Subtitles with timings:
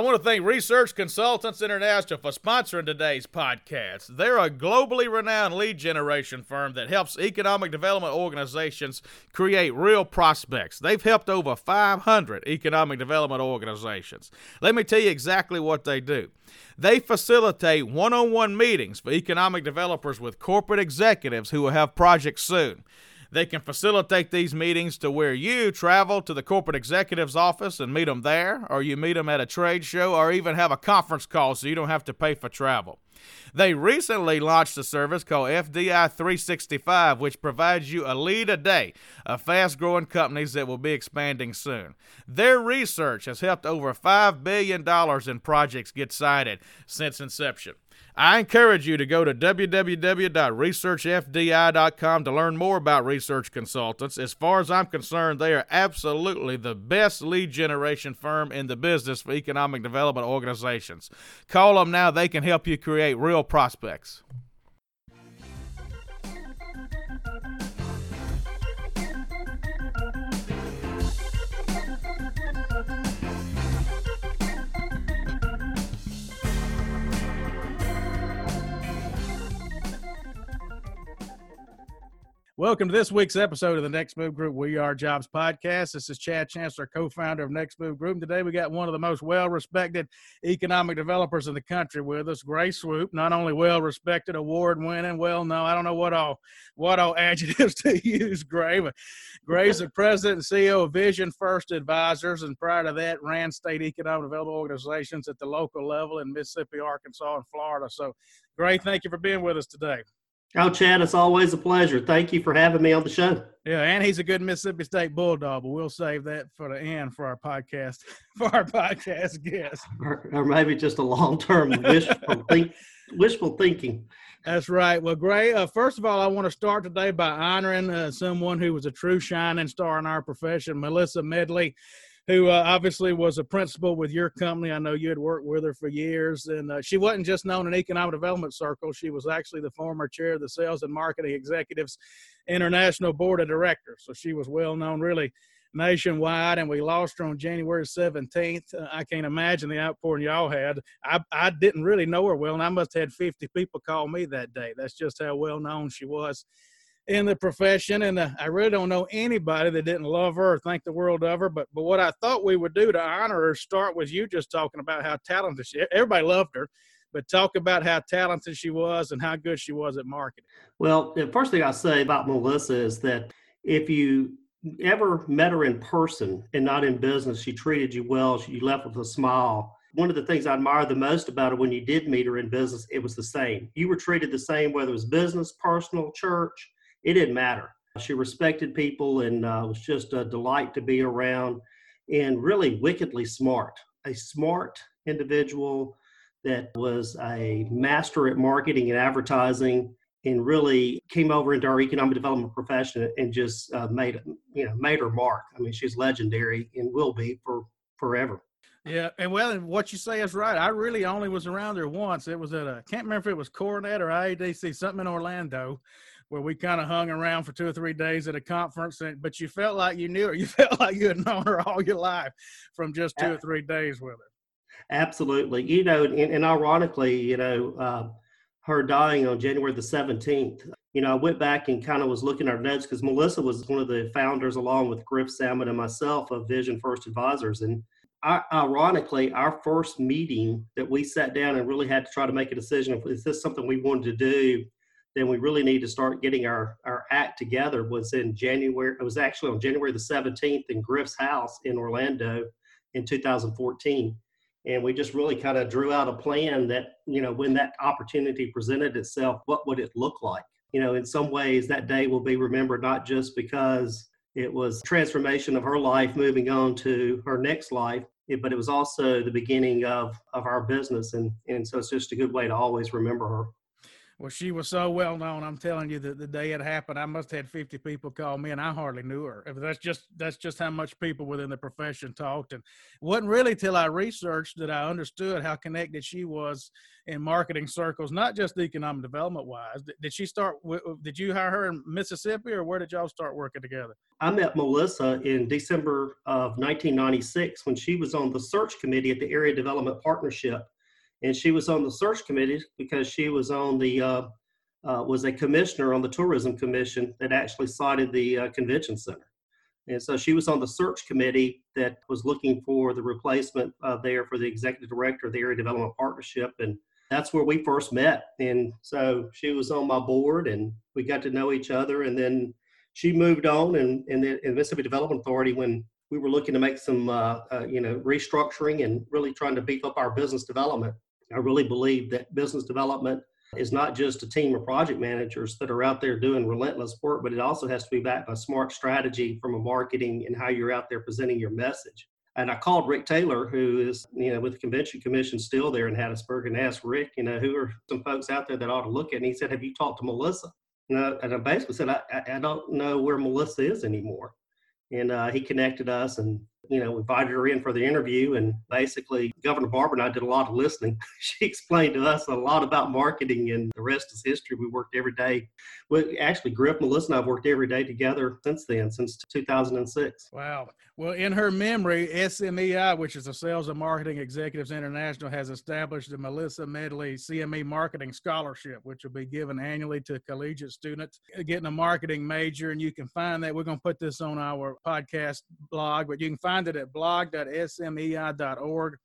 [0.00, 4.06] I want to thank Research Consultants International for sponsoring today's podcast.
[4.16, 9.02] They're a globally renowned lead generation firm that helps economic development organizations
[9.34, 10.78] create real prospects.
[10.78, 14.30] They've helped over 500 economic development organizations.
[14.62, 16.30] Let me tell you exactly what they do.
[16.78, 21.94] They facilitate one on one meetings for economic developers with corporate executives who will have
[21.94, 22.84] projects soon.
[23.32, 27.94] They can facilitate these meetings to where you travel to the corporate executive's office and
[27.94, 30.76] meet them there, or you meet them at a trade show, or even have a
[30.76, 32.98] conference call so you don't have to pay for travel.
[33.54, 38.94] They recently launched a service called FDI 365, which provides you a lead a day
[39.26, 41.94] of fast growing companies that will be expanding soon.
[42.26, 44.88] Their research has helped over $5 billion
[45.28, 47.74] in projects get sited since inception.
[48.16, 54.18] I encourage you to go to www.researchfdi.com to learn more about research consultants.
[54.18, 58.76] As far as I'm concerned, they are absolutely the best lead generation firm in the
[58.76, 61.10] business for economic development organizations.
[61.48, 64.22] Call them now, they can help you create real prospects.
[82.60, 85.92] Welcome to this week's episode of the Next Move Group We Are Jobs podcast.
[85.92, 88.16] This is Chad Chancellor, co founder of Next Move Group.
[88.16, 90.06] And today we got one of the most well respected
[90.44, 93.14] economic developers in the country with us, Gray Swoope.
[93.14, 96.38] Not only well respected, award winning, well known, I don't know what all
[96.74, 98.94] what all adjectives to use, Gray, but
[99.46, 102.42] Gray's the president and CEO of Vision First Advisors.
[102.42, 106.78] And prior to that, ran state economic development organizations at the local level in Mississippi,
[106.78, 107.88] Arkansas, and Florida.
[107.88, 108.14] So,
[108.58, 110.02] Gray, thank you for being with us today.
[110.56, 112.00] Oh, Chad, it's always a pleasure.
[112.00, 113.44] Thank you for having me on the show.
[113.64, 117.14] Yeah, and he's a good Mississippi State Bulldog, but we'll save that for the end
[117.14, 117.98] for our podcast,
[118.36, 119.86] for our podcast guest.
[120.00, 122.74] Or, or maybe just a long term wishful, think,
[123.12, 124.06] wishful thinking.
[124.44, 125.00] That's right.
[125.00, 128.58] Well, Gray, uh, first of all, I want to start today by honoring uh, someone
[128.58, 131.76] who was a true shining star in our profession, Melissa Medley
[132.30, 134.70] who uh, obviously was a principal with your company.
[134.70, 137.66] I know you had worked with her for years, and uh, she wasn't just known
[137.66, 138.96] in economic development circles.
[138.96, 141.98] She was actually the former chair of the Sales and Marketing Executives
[142.48, 144.04] International Board of Directors.
[144.04, 145.32] So she was well known, really
[145.74, 148.74] nationwide, and we lost her on January 17th.
[148.74, 150.78] Uh, I can't imagine the outpouring y'all had.
[151.04, 154.06] I, I didn't really know her well, and I must have had 50 people call
[154.06, 154.72] me that day.
[154.76, 156.44] That's just how well known she was
[157.10, 160.58] in the profession, and uh, I really don't know anybody that didn't love her or
[160.60, 161.48] think the world of her.
[161.48, 164.48] But but what I thought we would do to honor her, start with you just
[164.50, 165.82] talking about how talented she.
[165.90, 166.68] Everybody loved her,
[167.12, 170.46] but talk about how talented she was and how good she was at marketing.
[170.78, 173.32] Well, the first thing I say about Melissa is that
[173.64, 174.38] if you
[174.80, 178.38] ever met her in person and not in business, she treated you well.
[178.38, 179.76] She left with a smile.
[179.94, 182.38] One of the things I admire the most about her when you did meet her
[182.38, 183.68] in business, it was the same.
[183.74, 186.70] You were treated the same, whether it was business, personal, church
[187.04, 187.70] it didn't matter.
[187.98, 191.60] She respected people and uh, was just a delight to be around
[192.12, 193.72] and really wickedly smart.
[194.06, 195.96] A smart individual
[196.44, 199.94] that was a master at marketing and advertising
[200.24, 204.20] and really came over into our economic development profession and just uh, made
[204.54, 205.42] you know made her mark.
[205.56, 207.64] I mean, she's legendary and will be for
[207.96, 208.42] forever.
[208.86, 210.56] Yeah, and well, and what you say is right.
[210.56, 212.28] I really only was around there once.
[212.28, 215.80] It was at a can't remember if it was CoreNet or IADC, something in Orlando,
[216.30, 219.20] where we kind of hung around for two or three days at a conference, and,
[219.20, 220.34] but you felt like you knew her.
[220.40, 222.32] You felt like you had known her all your life
[222.74, 224.96] from just two or three days with her.
[224.96, 225.62] Absolutely.
[225.62, 228.08] You know, and, and ironically, you know, uh,
[228.62, 232.22] her dying on January the 17th, you know, I went back and kind of was
[232.22, 235.68] looking at our notes because Melissa was one of the founders, along with Griff Salmon
[235.68, 237.62] and myself, of Vision First Advisors.
[237.62, 237.82] And
[238.22, 242.32] I, ironically, our first meeting that we sat down and really had to try to
[242.32, 244.64] make a decision if is this something we wanted to do
[245.16, 248.96] then we really need to start getting our, our act together was in January.
[248.98, 252.44] It was actually on January the 17th in Griff's house in Orlando
[252.94, 254.16] in 2014.
[254.66, 257.72] And we just really kind of drew out a plan that, you know, when that
[257.80, 260.44] opportunity presented itself, what would it look like?
[260.72, 264.82] You know, in some ways, that day will be remembered not just because it was
[264.82, 268.04] transformation of her life moving on to her next life,
[268.42, 271.14] but it was also the beginning of, of our business.
[271.14, 273.44] And, and so it's just a good way to always remember her.
[274.20, 275.42] Well, she was so well known.
[275.42, 278.36] I'm telling you that the day it happened, I must have had 50 people call
[278.36, 279.42] me, and I hardly knew her.
[279.56, 282.52] That's just that's just how much people within the profession talked.
[282.52, 286.70] And it wasn't really till I researched that I understood how connected she was
[287.06, 289.82] in marketing circles, not just economic development wise.
[290.02, 290.56] Did she start?
[290.70, 293.96] Uh, did you hire her in Mississippi, or where did y'all start working together?
[294.20, 299.18] I met Melissa in December of 1996 when she was on the search committee at
[299.18, 300.68] the Area Development Partnership
[301.22, 304.22] and she was on the search committee because she was on the uh,
[304.88, 309.26] uh, was a commissioner on the tourism commission that actually sited the uh, convention center.
[309.88, 314.24] And so she was on the search committee that was looking for the replacement there
[314.24, 316.78] for the executive director of the area development partnership and
[317.10, 318.26] that's where we first met.
[318.38, 322.16] And so she was on my board and we got to know each other and
[322.16, 322.54] then
[322.92, 326.78] she moved on and in the mississippi development authority when we were looking to make
[326.78, 330.94] some uh, uh, you know restructuring and really trying to beef up our business development
[331.32, 333.22] I really believe that business development
[333.56, 337.22] is not just a team of project managers that are out there doing relentless work,
[337.22, 340.48] but it also has to be backed by smart strategy from a marketing and how
[340.48, 342.08] you're out there presenting your message.
[342.36, 345.88] And I called Rick Taylor, who is, you know, with the Convention Commission still there
[345.88, 348.82] in Hattiesburg, and asked Rick, you know, who are some folks out there that ought
[348.82, 349.16] to look at?
[349.16, 350.52] And he said, Have you talked to Melissa?
[350.88, 354.32] And I, and I basically said, I, I don't know where Melissa is anymore.
[354.92, 358.34] And uh, he connected us, and you know, invited her in for the interview.
[358.34, 360.98] And basically, Governor Barbour and I did a lot of listening.
[361.20, 364.56] she explained to us a lot about marketing, and the rest is history.
[364.56, 365.48] We worked every day.
[365.90, 370.30] We actually, Griff, Melissa, and I have worked every day together since then, since 2006.
[370.32, 370.68] Wow.
[371.00, 376.10] Well, in her memory, SMEI, which is the Sales and Marketing Executives International, has established
[376.10, 381.42] the Melissa Medley CME Marketing Scholarship, which will be given annually to collegiate students uh,
[381.42, 382.70] getting a marketing major.
[382.70, 383.54] And you can find that.
[383.54, 385.40] We're going to put this on our podcast
[385.70, 388.96] blog, but you can find it at blog.smei.org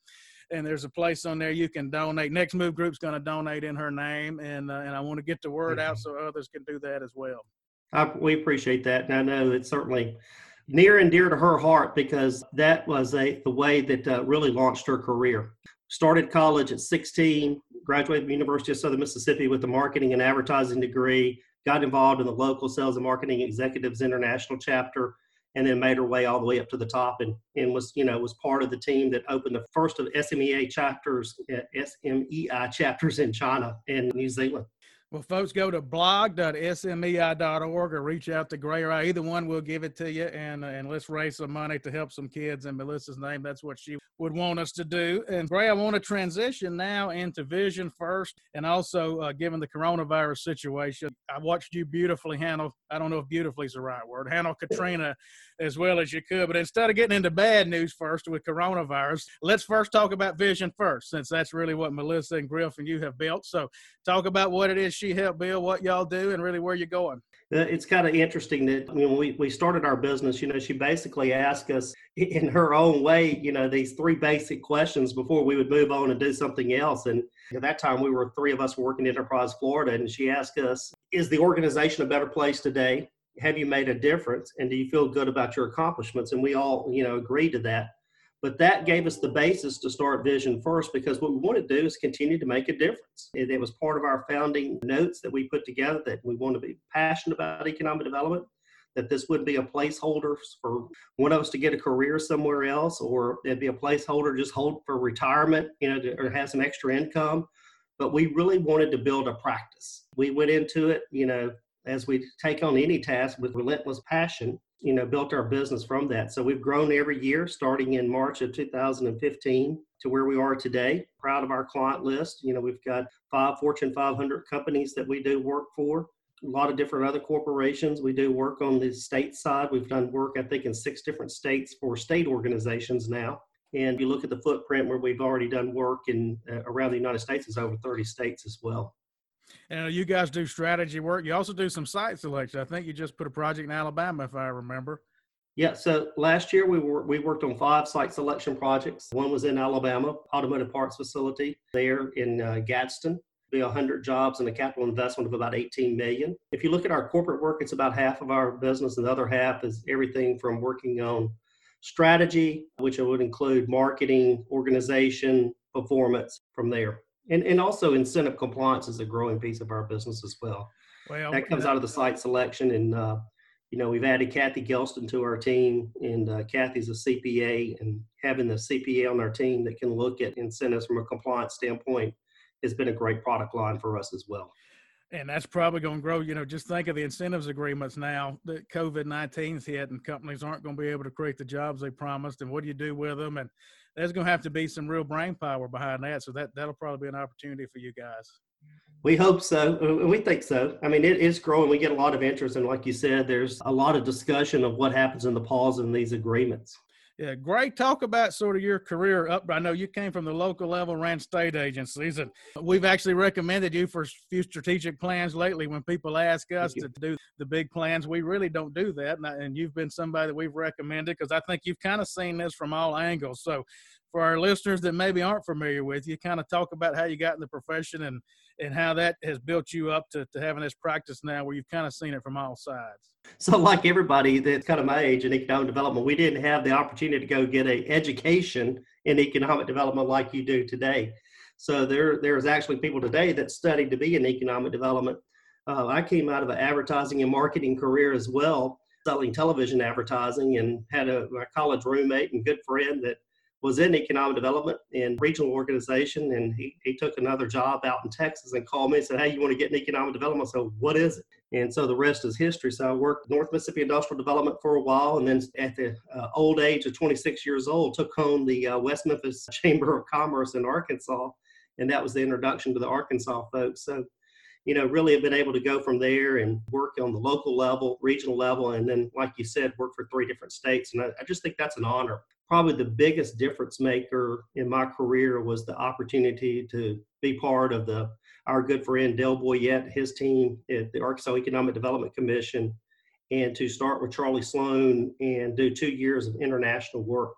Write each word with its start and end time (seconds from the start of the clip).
and 0.52 0.66
there's 0.66 0.84
a 0.84 0.90
place 0.90 1.26
on 1.26 1.40
there 1.40 1.52
you 1.52 1.70
can 1.70 1.90
donate. 1.90 2.32
Next 2.32 2.54
Move 2.54 2.76
Group's 2.76 2.98
going 2.98 3.14
to 3.14 3.20
donate 3.20 3.64
in 3.64 3.76
her 3.76 3.92
name, 3.92 4.40
and 4.40 4.70
uh, 4.70 4.76
and 4.76 4.96
I 4.96 5.00
want 5.00 5.18
to 5.18 5.24
get 5.24 5.42
the 5.42 5.50
word 5.50 5.80
out 5.80 5.98
so 5.98 6.18
others 6.18 6.48
can 6.48 6.64
do 6.64 6.80
that 6.80 7.02
as 7.02 7.12
well. 7.16 7.46
I, 7.94 8.12
we 8.20 8.36
appreciate 8.36 8.84
that, 8.84 9.06
and 9.06 9.14
I 9.14 9.22
know 9.22 9.52
it's 9.52 9.70
certainly 9.70 10.18
near 10.68 11.00
and 11.00 11.12
dear 11.12 11.30
to 11.30 11.36
her 11.36 11.58
heart 11.58 11.96
because 11.96 12.44
that 12.54 12.88
was 12.88 13.14
a 13.14 13.42
the 13.44 13.52
way 13.52 13.82
that 13.82 14.08
uh, 14.08 14.24
really 14.24 14.52
launched 14.52 14.88
her 14.88 14.98
career. 14.98 15.52
Started 15.88 16.32
college 16.32 16.72
at 16.72 16.80
16, 16.80 17.62
graduated 17.86 18.24
from 18.24 18.30
the 18.30 18.34
University 18.34 18.72
of 18.72 18.78
Southern 18.78 19.00
Mississippi 19.00 19.48
with 19.48 19.64
a 19.64 19.68
marketing 19.68 20.14
and 20.14 20.22
advertising 20.22 20.80
degree. 20.80 21.42
Got 21.66 21.84
involved 21.84 22.22
in 22.22 22.28
the 22.28 22.34
local 22.34 22.70
sales 22.70 22.96
and 22.96 23.04
marketing 23.04 23.42
executives 23.42 24.02
international 24.02 24.60
chapter, 24.60 25.16
and 25.56 25.66
then 25.66 25.80
made 25.80 25.98
her 25.98 26.06
way 26.06 26.26
all 26.26 26.40
the 26.40 26.46
way 26.46 26.60
up 26.60 26.70
to 26.70 26.78
the 26.78 26.86
top, 26.86 27.18
and 27.22 27.36
and 27.56 27.74
was 27.74 27.92
you 27.96 28.04
know 28.04 28.20
was 28.20 28.34
part 28.36 28.64
of 28.64 28.70
the 28.70 28.78
team 28.78 29.10
that 29.12 29.24
opened 29.30 29.56
the 29.56 29.66
first 29.72 30.00
of 30.00 30.08
SMEA 30.14 30.70
chapters, 30.70 31.40
SMEI 31.76 32.72
chapters 32.72 33.20
in 33.20 33.34
China 33.34 33.78
and 33.88 34.14
New 34.14 34.30
Zealand. 34.30 34.66
Well, 35.16 35.24
folks, 35.24 35.52
go 35.54 35.72
to 35.72 35.82
blog.smei.org 35.82 37.94
or 37.94 38.02
reach 38.02 38.28
out 38.28 38.50
to 38.50 38.58
Gray 38.58 38.84
or 38.84 38.92
I. 38.92 39.06
Either 39.06 39.22
one 39.22 39.48
will 39.48 39.62
give 39.62 39.86
it 39.86 39.96
to 39.96 40.12
you, 40.12 40.26
and 40.26 40.66
and 40.66 40.90
let's 40.90 41.08
raise 41.08 41.38
some 41.38 41.54
money 41.54 41.80
to 41.80 41.90
help 41.90 42.12
some 42.12 42.28
kids 42.28 42.66
in 42.66 42.76
Melissa's 42.76 43.18
name. 43.18 43.42
That's 43.42 43.64
what 43.64 43.80
she 43.80 43.98
would 44.18 44.34
want 44.34 44.60
us 44.60 44.74
to 44.74 44.84
do. 44.84 45.24
And 45.30 45.48
Gray, 45.48 45.70
I 45.70 45.74
want 45.74 45.94
to 45.94 46.02
transition 46.02 46.76
now 46.76 47.12
into 47.12 47.46
Vision 47.46 47.90
First, 47.90 48.42
and 48.56 48.66
also 48.66 49.20
uh, 49.20 49.32
given 49.32 49.62
the 49.62 49.70
coronavirus 49.70 50.40
situation, 50.40 51.16
I 51.34 51.40
watched 51.40 51.74
you 51.74 51.86
beautifully 51.86 52.38
handle. 52.38 52.76
I 52.92 53.00
don't 53.00 53.10
know 53.10 53.20
if 53.20 53.30
beautifully 53.30 53.68
is 53.68 53.74
the 53.74 53.82
right 53.82 54.06
word. 54.06 54.28
Handle 54.30 54.54
Katrina 54.54 55.16
as 55.60 55.78
well 55.78 56.00
as 56.00 56.12
you 56.12 56.22
could. 56.22 56.48
But 56.48 56.58
instead 56.58 56.90
of 56.90 56.96
getting 56.96 57.16
into 57.16 57.32
bad 57.32 57.68
news 57.68 57.94
first 57.94 58.28
with 58.28 58.44
coronavirus, 58.44 59.26
let's 59.42 59.64
first 59.64 59.92
talk 59.92 60.12
about 60.12 60.38
Vision 60.38 60.72
First, 60.76 61.10
since 61.10 61.30
that's 61.30 61.54
really 61.54 61.74
what 61.74 61.94
Melissa 61.94 62.36
and 62.36 62.50
Griff 62.50 62.78
and 62.78 62.88
you 62.88 63.02
have 63.02 63.18
built. 63.18 63.46
So 63.46 63.70
talk 64.06 64.26
about 64.26 64.52
what 64.52 64.70
it 64.70 64.78
is 64.78 64.94
she 65.06 65.14
helped 65.14 65.40
build, 65.40 65.64
what 65.64 65.84
y'all 65.84 66.06
do, 66.06 66.32
and 66.32 66.42
really 66.42 66.60
where 66.60 66.76
you're 66.76 66.88
going. 66.88 67.22
Uh, 67.54 67.60
it's 67.60 67.86
kind 67.86 68.08
of 68.08 68.16
interesting 68.16 68.66
that 68.66 68.92
when 68.92 69.16
we, 69.16 69.34
we 69.34 69.50
started 69.52 69.86
our 69.86 69.96
business, 69.96 70.42
you 70.42 70.48
know, 70.48 70.58
she 70.58 70.74
basically 70.74 71.32
asked 71.32 71.70
us 71.70 71.94
in 72.18 72.48
her 72.48 72.74
own 72.74 73.04
way, 73.04 73.38
you 73.38 73.52
know, 73.52 73.70
these 73.70 73.94
three 73.94 74.16
basic 74.16 74.64
questions 74.64 75.14
before 75.14 75.44
we 75.46 75.56
would 75.56 75.70
move 75.70 75.92
on 75.92 76.10
and 76.10 76.20
do 76.20 76.34
something 76.34 76.74
else. 76.74 77.06
And 77.06 77.24
at 77.54 77.62
that 77.62 77.78
time, 77.78 78.02
we 78.02 78.10
were 78.10 78.32
three 78.36 78.52
of 78.52 78.62
us 78.62 78.78
working 78.78 79.06
Enterprise 79.06 79.54
Florida, 79.54 79.94
and 79.94 80.10
she 80.10 80.30
asked 80.30 80.58
us, 80.58 80.92
"Is 81.12 81.30
the 81.30 81.38
organization 81.38 82.04
a 82.04 82.08
better 82.08 82.28
place 82.28 82.62
today? 82.62 83.10
Have 83.40 83.58
you 83.58 83.68
made 83.68 83.90
a 83.90 83.94
difference? 83.94 84.52
And 84.58 84.70
do 84.70 84.76
you 84.76 84.90
feel 84.90 85.08
good 85.08 85.28
about 85.28 85.56
your 85.56 85.68
accomplishments?" 85.68 86.32
And 86.32 86.42
we 86.42 86.56
all, 86.56 86.90
you 86.92 87.04
know, 87.04 87.18
agreed 87.18 87.52
to 87.52 87.60
that. 87.60 87.90
But 88.42 88.58
that 88.60 88.86
gave 88.86 89.08
us 89.08 89.18
the 89.18 89.30
basis 89.30 89.80
to 89.80 89.90
start 89.90 90.24
Vision 90.24 90.62
First 90.62 90.94
because 90.94 91.20
what 91.20 91.32
we 91.32 91.38
want 91.38 91.58
to 91.58 91.76
do 91.76 91.86
is 91.86 91.98
continue 91.98 92.38
to 92.38 92.46
make 92.46 92.70
a 92.70 92.78
difference. 92.78 93.30
It, 93.34 93.50
it 93.50 93.60
was 93.60 93.72
part 93.72 93.98
of 93.98 94.04
our 94.04 94.26
founding 94.30 94.80
notes 94.84 95.22
that 95.22 95.32
we 95.32 95.50
put 95.50 95.66
together 95.66 96.02
that 96.06 96.20
we 96.24 96.36
want 96.36 96.54
to 96.56 96.60
be 96.60 96.78
passionate 96.94 97.36
about 97.36 97.68
economic 97.68 98.06
development, 98.06 98.46
that 98.96 99.10
this 99.10 99.28
would 99.30 99.46
be 99.46 99.56
a 99.56 99.64
placeholder 99.64 100.36
for 100.62 100.88
one 101.16 101.32
of 101.32 101.42
us 101.42 101.50
to 101.52 101.58
get 101.58 101.74
a 101.74 101.78
career 101.78 102.20
somewhere 102.20 102.66
else, 102.66 103.02
or 103.02 103.40
it'd 103.46 103.60
be 103.60 103.68
a 103.68 103.74
placeholder 103.74 104.38
just 104.38 104.52
hold 104.52 104.82
for 104.86 105.00
retirement, 105.00 105.70
you 105.80 105.90
know, 105.90 106.00
to, 106.00 106.16
or 106.20 106.30
have 106.30 106.50
some 106.50 106.62
extra 106.62 106.96
income. 106.96 107.48
But 107.98 108.14
we 108.14 108.28
really 108.28 108.58
wanted 108.58 108.92
to 108.92 108.98
build 108.98 109.28
a 109.28 109.36
practice. 109.36 110.06
We 110.18 110.30
went 110.30 110.52
into 110.52 110.90
it, 110.90 111.04
you 111.12 111.26
know, 111.26 111.52
as 111.86 112.08
we 112.08 112.26
take 112.42 112.64
on 112.64 112.78
any 112.78 113.00
task 113.00 113.38
with 113.40 113.56
relentless 113.56 114.02
passion 114.08 114.60
you 114.82 114.94
know, 114.94 115.06
built 115.06 115.34
our 115.34 115.44
business 115.44 115.84
from 115.84 116.08
that. 116.10 116.32
So 116.32 116.44
we've 116.44 116.62
grown 116.62 116.92
every 116.92 117.24
year, 117.24 117.48
starting 117.48 117.94
in 117.94 118.10
March 118.10 118.42
of 118.42 118.54
2015 118.54 119.80
to 120.02 120.10
where 120.10 120.26
we 120.26 120.38
are 120.38 120.56
today. 120.56 121.08
Proud 121.20 121.44
of 121.44 121.52
our 121.52 121.66
client 121.66 122.04
list. 122.04 122.44
You 122.44 122.54
know, 122.54 122.62
we've 122.62 122.84
got 122.86 123.06
five 123.32 123.58
Fortune 123.60 123.94
500 123.94 124.44
companies 124.50 124.94
that 124.94 125.08
we 125.08 125.24
do 125.24 125.40
work 125.40 125.66
for. 125.76 126.08
A 126.44 126.48
lot 126.48 126.70
of 126.70 126.76
different 126.76 127.08
other 127.08 127.20
corporations. 127.20 128.02
We 128.02 128.14
do 128.14 128.32
work 128.32 128.62
on 128.62 128.80
the 128.80 128.94
state 128.94 129.36
side. 129.36 129.70
We've 129.72 129.88
done 129.88 130.12
work, 130.12 130.36
I 130.38 130.44
think, 130.44 130.66
in 130.66 130.74
six 130.74 131.02
different 131.02 131.32
states 131.32 131.76
for 131.80 131.96
state 131.96 132.28
organizations 132.28 133.10
now. 133.10 133.42
And 133.74 133.96
if 133.96 134.00
you 134.00 134.08
look 134.08 134.24
at 134.24 134.30
the 134.30 134.42
footprint 134.42 134.88
where 134.88 135.00
we've 135.00 135.22
already 135.22 135.50
done 135.50 135.74
work 135.74 136.02
in 136.08 136.38
uh, 136.52 136.62
around 136.66 136.92
the 136.92 136.98
United 136.98 137.20
States 137.20 137.48
is 137.48 137.58
over 137.58 137.76
30 137.78 138.04
states 138.04 138.46
as 138.46 138.60
well. 138.62 138.96
And 139.70 139.94
you 139.94 140.06
guys 140.06 140.30
do 140.30 140.46
strategy 140.46 141.00
work. 141.00 141.26
You 141.26 141.34
also 141.34 141.54
do 141.54 141.70
some 141.70 141.86
site 141.86 142.20
selection. 142.20 142.60
I 142.60 142.66
think 142.66 142.86
you 142.86 142.94
just 142.94 143.18
put 143.18 143.28
a 143.28 143.32
project 143.32 143.66
in 143.66 143.72
Alabama, 143.72 144.24
if 144.24 144.36
I 144.36 144.48
remember. 144.48 145.02
Yeah, 145.56 145.74
so 145.74 146.10
last 146.18 146.52
year 146.52 146.68
we 146.68 146.80
were 146.80 147.04
we 147.04 147.20
worked 147.20 147.46
on 147.46 147.56
five 147.56 147.88
site 147.88 148.14
selection 148.14 148.58
projects. 148.58 149.08
One 149.14 149.32
was 149.32 149.46
in 149.46 149.58
Alabama, 149.58 150.16
automotive 150.34 150.72
parts 150.72 150.98
facility 150.98 151.58
there 151.72 152.10
in 152.10 152.42
uh, 152.42 152.60
Gadsden. 152.60 153.20
Be 153.52 153.62
100 153.62 154.04
jobs 154.04 154.42
and 154.42 154.50
a 154.50 154.52
capital 154.52 154.90
investment 154.90 155.28
of 155.28 155.34
about 155.34 155.56
18 155.56 155.96
million. 155.96 156.36
If 156.52 156.62
you 156.64 156.72
look 156.72 156.84
at 156.84 156.92
our 156.92 157.08
corporate 157.08 157.42
work, 157.42 157.62
it's 157.62 157.72
about 157.72 157.98
half 157.98 158.22
of 158.22 158.32
our 158.32 158.52
business, 158.52 158.98
and 158.98 159.06
the 159.06 159.12
other 159.12 159.28
half 159.28 159.64
is 159.64 159.84
everything 159.88 160.38
from 160.40 160.60
working 160.60 161.00
on 161.00 161.32
strategy, 161.80 162.66
which 162.78 162.98
would 162.98 163.22
include 163.22 163.70
marketing, 163.70 164.44
organization, 164.52 165.54
performance 165.74 166.42
from 166.54 166.70
there 166.70 167.05
and 167.30 167.44
and 167.44 167.60
also 167.60 167.94
incentive 167.94 168.38
compliance 168.38 168.88
is 168.88 169.00
a 169.00 169.06
growing 169.06 169.40
piece 169.40 169.62
of 169.62 169.72
our 169.72 169.84
business 169.84 170.24
as 170.24 170.38
well. 170.42 170.72
Well, 171.10 171.32
that 171.32 171.48
comes 171.48 171.66
out 171.66 171.76
of 171.76 171.82
the 171.82 171.88
site 171.88 172.20
selection, 172.20 172.72
and 172.72 172.96
uh, 172.96 173.18
you 173.72 173.78
know 173.78 173.90
we've 173.90 174.04
added 174.04 174.32
Kathy 174.32 174.64
Gelston 174.64 175.08
to 175.10 175.24
our 175.24 175.38
team, 175.38 175.92
and 176.02 176.30
uh, 176.30 176.44
Kathy's 176.44 176.90
a 176.90 177.10
CPA, 177.10 177.80
and 177.82 178.00
having 178.22 178.48
the 178.48 178.56
CPA 178.56 179.10
on 179.10 179.20
our 179.20 179.30
team 179.30 179.64
that 179.66 179.80
can 179.80 179.94
look 179.94 180.22
at 180.22 180.38
incentives 180.38 180.86
from 180.86 180.98
a 180.98 181.06
compliance 181.06 181.56
standpoint 181.56 182.14
has 182.64 182.74
been 182.74 182.88
a 182.88 182.94
great 182.94 183.24
product 183.24 183.54
line 183.54 183.78
for 183.78 183.98
us 183.98 184.14
as 184.14 184.26
well. 184.28 184.52
and 185.12 185.30
that's 185.30 185.46
probably 185.46 185.80
going 185.80 185.98
to 185.98 186.02
grow. 186.02 186.22
You 186.22 186.36
know, 186.36 186.46
just 186.46 186.68
think 186.68 186.88
of 186.88 186.96
the 186.96 187.04
incentives 187.04 187.48
agreements 187.48 187.98
now 187.98 188.40
that 188.46 188.70
COVID 188.70 189.06
19's 189.06 189.66
hit, 189.66 189.92
and 189.92 190.04
companies 190.04 190.44
aren't 190.44 190.64
going 190.64 190.76
to 190.76 190.82
be 190.82 190.90
able 190.90 191.04
to 191.04 191.12
create 191.12 191.38
the 191.38 191.46
jobs 191.46 191.82
they 191.82 191.92
promised. 191.92 192.42
And 192.42 192.50
what 192.50 192.64
do 192.64 192.68
you 192.68 192.74
do 192.74 192.96
with 192.96 193.18
them? 193.18 193.38
And 193.38 193.50
there's 193.96 194.12
going 194.12 194.26
to 194.26 194.32
have 194.32 194.42
to 194.42 194.50
be 194.50 194.68
some 194.68 194.88
real 194.88 195.04
brain 195.04 195.36
power 195.36 195.68
behind 195.68 196.04
that. 196.04 196.24
So 196.24 196.32
that 196.34 196.50
that'll 196.56 196.74
probably 196.74 197.08
be 197.08 197.10
an 197.10 197.16
opportunity 197.16 197.66
for 197.72 197.80
you 197.80 197.94
guys. 197.94 198.30
We 199.04 199.16
hope 199.16 199.42
so. 199.42 200.06
We 200.08 200.18
think 200.20 200.42
so. 200.42 200.78
I 200.82 200.88
mean, 200.88 201.06
it 201.06 201.18
is 201.18 201.38
growing. 201.38 201.70
We 201.70 201.78
get 201.78 201.92
a 201.92 201.96
lot 201.96 202.16
of 202.16 202.24
interest, 202.24 202.56
and 202.56 202.66
like 202.66 202.86
you 202.86 202.94
said, 202.94 203.28
there's 203.28 203.62
a 203.66 203.72
lot 203.72 203.96
of 203.96 204.04
discussion 204.04 204.64
of 204.64 204.76
what 204.76 204.94
happens 204.94 205.26
in 205.26 205.36
the 205.36 205.42
pause 205.42 205.78
in 205.80 205.92
these 205.92 206.12
agreements. 206.12 206.76
Yeah, 207.18 207.34
great. 207.34 207.78
Talk 207.78 208.02
about 208.02 208.34
sort 208.34 208.58
of 208.58 208.62
your 208.62 208.78
career 208.78 209.30
up. 209.30 209.46
I 209.50 209.60
know 209.60 209.72
you 209.72 209.88
came 209.88 210.12
from 210.12 210.26
the 210.26 210.34
local 210.34 210.68
level, 210.68 210.98
ran 210.98 211.18
state 211.18 211.56
agencies, 211.56 212.18
and 212.18 212.30
we've 212.62 212.84
actually 212.84 213.14
recommended 213.14 213.74
you 213.74 213.88
for 213.88 214.02
a 214.02 214.08
few 214.30 214.44
strategic 214.44 215.00
plans 215.00 215.34
lately. 215.34 215.66
When 215.66 215.82
people 215.84 216.18
ask 216.18 216.52
us 216.52 216.74
to 216.74 216.90
do 217.00 217.16
the 217.38 217.46
big 217.46 217.72
plans, 217.72 218.06
we 218.06 218.22
really 218.22 218.50
don't 218.50 218.74
do 218.74 218.92
that. 218.94 219.18
And, 219.18 219.26
and 219.26 219.56
you've 219.56 219.74
been 219.74 219.90
somebody 219.90 220.28
that 220.28 220.36
we've 220.36 220.54
recommended 220.54 221.18
because 221.18 221.32
I 221.32 221.40
think 221.48 221.62
you've 221.64 221.80
kind 221.80 222.02
of 222.02 222.10
seen 222.10 222.38
this 222.38 222.54
from 222.54 222.74
all 222.74 222.98
angles. 222.98 223.42
So, 223.42 223.64
for 224.12 224.22
our 224.22 224.38
listeners 224.38 224.82
that 224.82 224.94
maybe 224.94 225.22
aren't 225.22 225.46
familiar 225.46 225.86
with 225.86 226.08
you, 226.08 226.18
kind 226.18 226.42
of 226.42 226.50
talk 226.50 226.70
about 226.74 226.98
how 226.98 227.06
you 227.06 227.18
got 227.18 227.36
in 227.36 227.40
the 227.40 227.48
profession 227.48 228.04
and 228.04 228.22
and 228.60 228.74
how 228.74 228.94
that 228.94 229.16
has 229.24 229.40
built 229.40 229.74
you 229.74 229.92
up 229.92 230.10
to, 230.12 230.26
to 230.34 230.42
having 230.42 230.64
this 230.64 230.74
practice 230.74 231.22
now 231.24 231.44
where 231.44 231.56
you've 231.56 231.70
kind 231.70 231.86
of 231.86 231.94
seen 231.94 232.14
it 232.14 232.24
from 232.24 232.38
all 232.38 232.56
sides. 232.56 233.10
So, 233.38 233.58
like 233.58 233.86
everybody 233.86 234.40
that's 234.40 234.66
kind 234.68 234.80
of 234.80 234.86
my 234.86 235.00
age 235.00 235.26
in 235.26 235.34
economic 235.34 235.68
development, 235.68 236.06
we 236.06 236.16
didn't 236.16 236.44
have 236.44 236.64
the 236.64 236.72
opportunity 236.72 237.20
to 237.20 237.26
go 237.26 237.46
get 237.46 237.68
an 237.68 237.84
education 237.88 238.84
in 239.06 239.20
economic 239.20 239.68
development 239.68 240.08
like 240.08 240.34
you 240.34 240.44
do 240.44 240.66
today. 240.66 241.14
So 241.58 241.86
there, 241.86 242.20
there's 242.22 242.46
actually 242.46 242.78
people 242.78 243.02
today 243.02 243.32
that 243.34 243.52
studied 243.52 243.92
to 243.92 243.98
be 243.98 244.16
in 244.16 244.26
economic 244.26 244.72
development. 244.72 245.18
Uh, 245.68 245.88
I 245.88 246.02
came 246.02 246.30
out 246.30 246.44
of 246.44 246.50
an 246.50 246.58
advertising 246.58 247.22
and 247.22 247.32
marketing 247.32 247.78
career 247.78 248.14
as 248.14 248.30
well, 248.30 248.80
selling 249.06 249.34
television 249.34 249.82
advertising, 249.82 250.58
and 250.58 250.84
had 250.92 251.10
a 251.10 251.28
college 251.56 251.86
roommate 251.86 252.34
and 252.34 252.46
good 252.46 252.60
friend 252.66 253.04
that 253.04 253.18
was 253.66 253.80
in 253.80 253.96
economic 253.96 254.36
development 254.36 254.78
and 254.94 255.20
regional 255.20 255.52
organization, 255.52 256.34
and 256.34 256.54
he, 256.54 256.76
he 256.84 256.96
took 256.96 257.18
another 257.18 257.48
job 257.48 257.84
out 257.84 257.98
in 258.04 258.12
Texas 258.12 258.54
and 258.54 258.64
called 258.68 258.92
me 258.92 259.00
and 259.00 259.08
said, 259.08 259.20
"Hey, 259.20 259.34
you 259.34 259.42
want 259.42 259.54
to 259.54 259.58
get 259.58 259.72
in 259.72 259.76
economic 259.76 260.14
development?" 260.14 260.50
So, 260.50 260.72
what 260.78 260.96
is 260.96 261.18
it? 261.18 261.26
And 261.52 261.74
so 261.74 261.88
the 261.88 261.96
rest 261.96 262.26
is 262.26 262.38
history. 262.38 262.72
So 262.72 262.88
I 262.88 262.94
worked 262.94 263.28
North 263.28 263.52
Mississippi 263.52 263.82
Industrial 263.82 264.24
Development 264.24 264.56
for 264.62 264.76
a 264.76 264.82
while, 264.82 265.18
and 265.18 265.28
then 265.28 265.42
at 265.58 265.76
the 265.76 265.96
uh, 266.14 266.28
old 266.36 266.60
age 266.60 266.86
of 266.86 266.94
26 266.94 267.44
years 267.44 267.68
old, 267.68 267.96
took 267.96 268.14
home 268.16 268.46
the 268.46 268.68
uh, 268.68 268.78
West 268.78 269.08
Memphis 269.08 269.48
Chamber 269.52 269.98
of 269.98 270.06
Commerce 270.06 270.54
in 270.54 270.64
Arkansas, 270.64 271.32
and 271.80 271.90
that 271.90 272.04
was 272.04 272.14
the 272.14 272.22
introduction 272.22 272.72
to 272.76 272.80
the 272.80 272.88
Arkansas 272.88 273.46
folks. 273.52 273.84
So 273.84 274.06
you 274.66 274.76
know, 274.76 274.86
really 274.86 275.14
have 275.14 275.24
been 275.24 275.34
able 275.34 275.54
to 275.54 275.60
go 275.60 275.80
from 275.80 275.98
there 275.98 276.38
and 276.38 276.60
work 276.70 276.96
on 277.02 277.14
the 277.14 277.20
local 277.20 277.56
level, 277.56 277.98
regional 278.02 278.38
level, 278.38 278.74
and 278.74 278.88
then, 278.88 279.12
like 279.16 279.32
you 279.38 279.46
said, 279.46 279.74
work 279.78 279.92
for 279.96 280.08
three 280.12 280.28
different 280.28 280.52
states. 280.52 280.94
And 280.94 281.04
I, 281.04 281.08
I, 281.20 281.24
just 281.24 281.44
think 281.44 281.56
that's 281.56 281.78
an 281.78 281.86
honor 281.86 282.22
probably 282.48 282.74
the 282.74 282.86
biggest 282.86 283.38
difference 283.38 283.80
maker 283.80 284.46
in 284.56 284.70
my 284.70 284.86
career 284.86 285.42
was 285.42 285.66
the 285.66 285.76
opportunity 285.76 286.68
to 286.72 287.00
be 287.22 287.40
part 287.40 287.74
of 287.74 287.86
the 287.86 288.10
our 288.48 288.62
good 288.62 288.86
friend 288.86 289.18
Dale 289.18 289.38
Boyette, 289.38 289.92
his 289.92 290.14
team 290.14 290.60
at 290.70 290.92
the 290.92 291.02
Arkansas 291.02 291.36
Economic 291.36 291.74
Development 291.74 292.14
Commission, 292.14 292.74
and 293.32 293.56
to 293.56 293.68
start 293.68 294.02
with 294.02 294.12
Charlie 294.12 294.44
Sloan 294.44 295.14
and 295.20 295.58
do 295.58 295.72
two 295.72 295.90
years 295.90 296.28
of 296.28 296.36
international 296.36 297.04
work. 297.04 297.34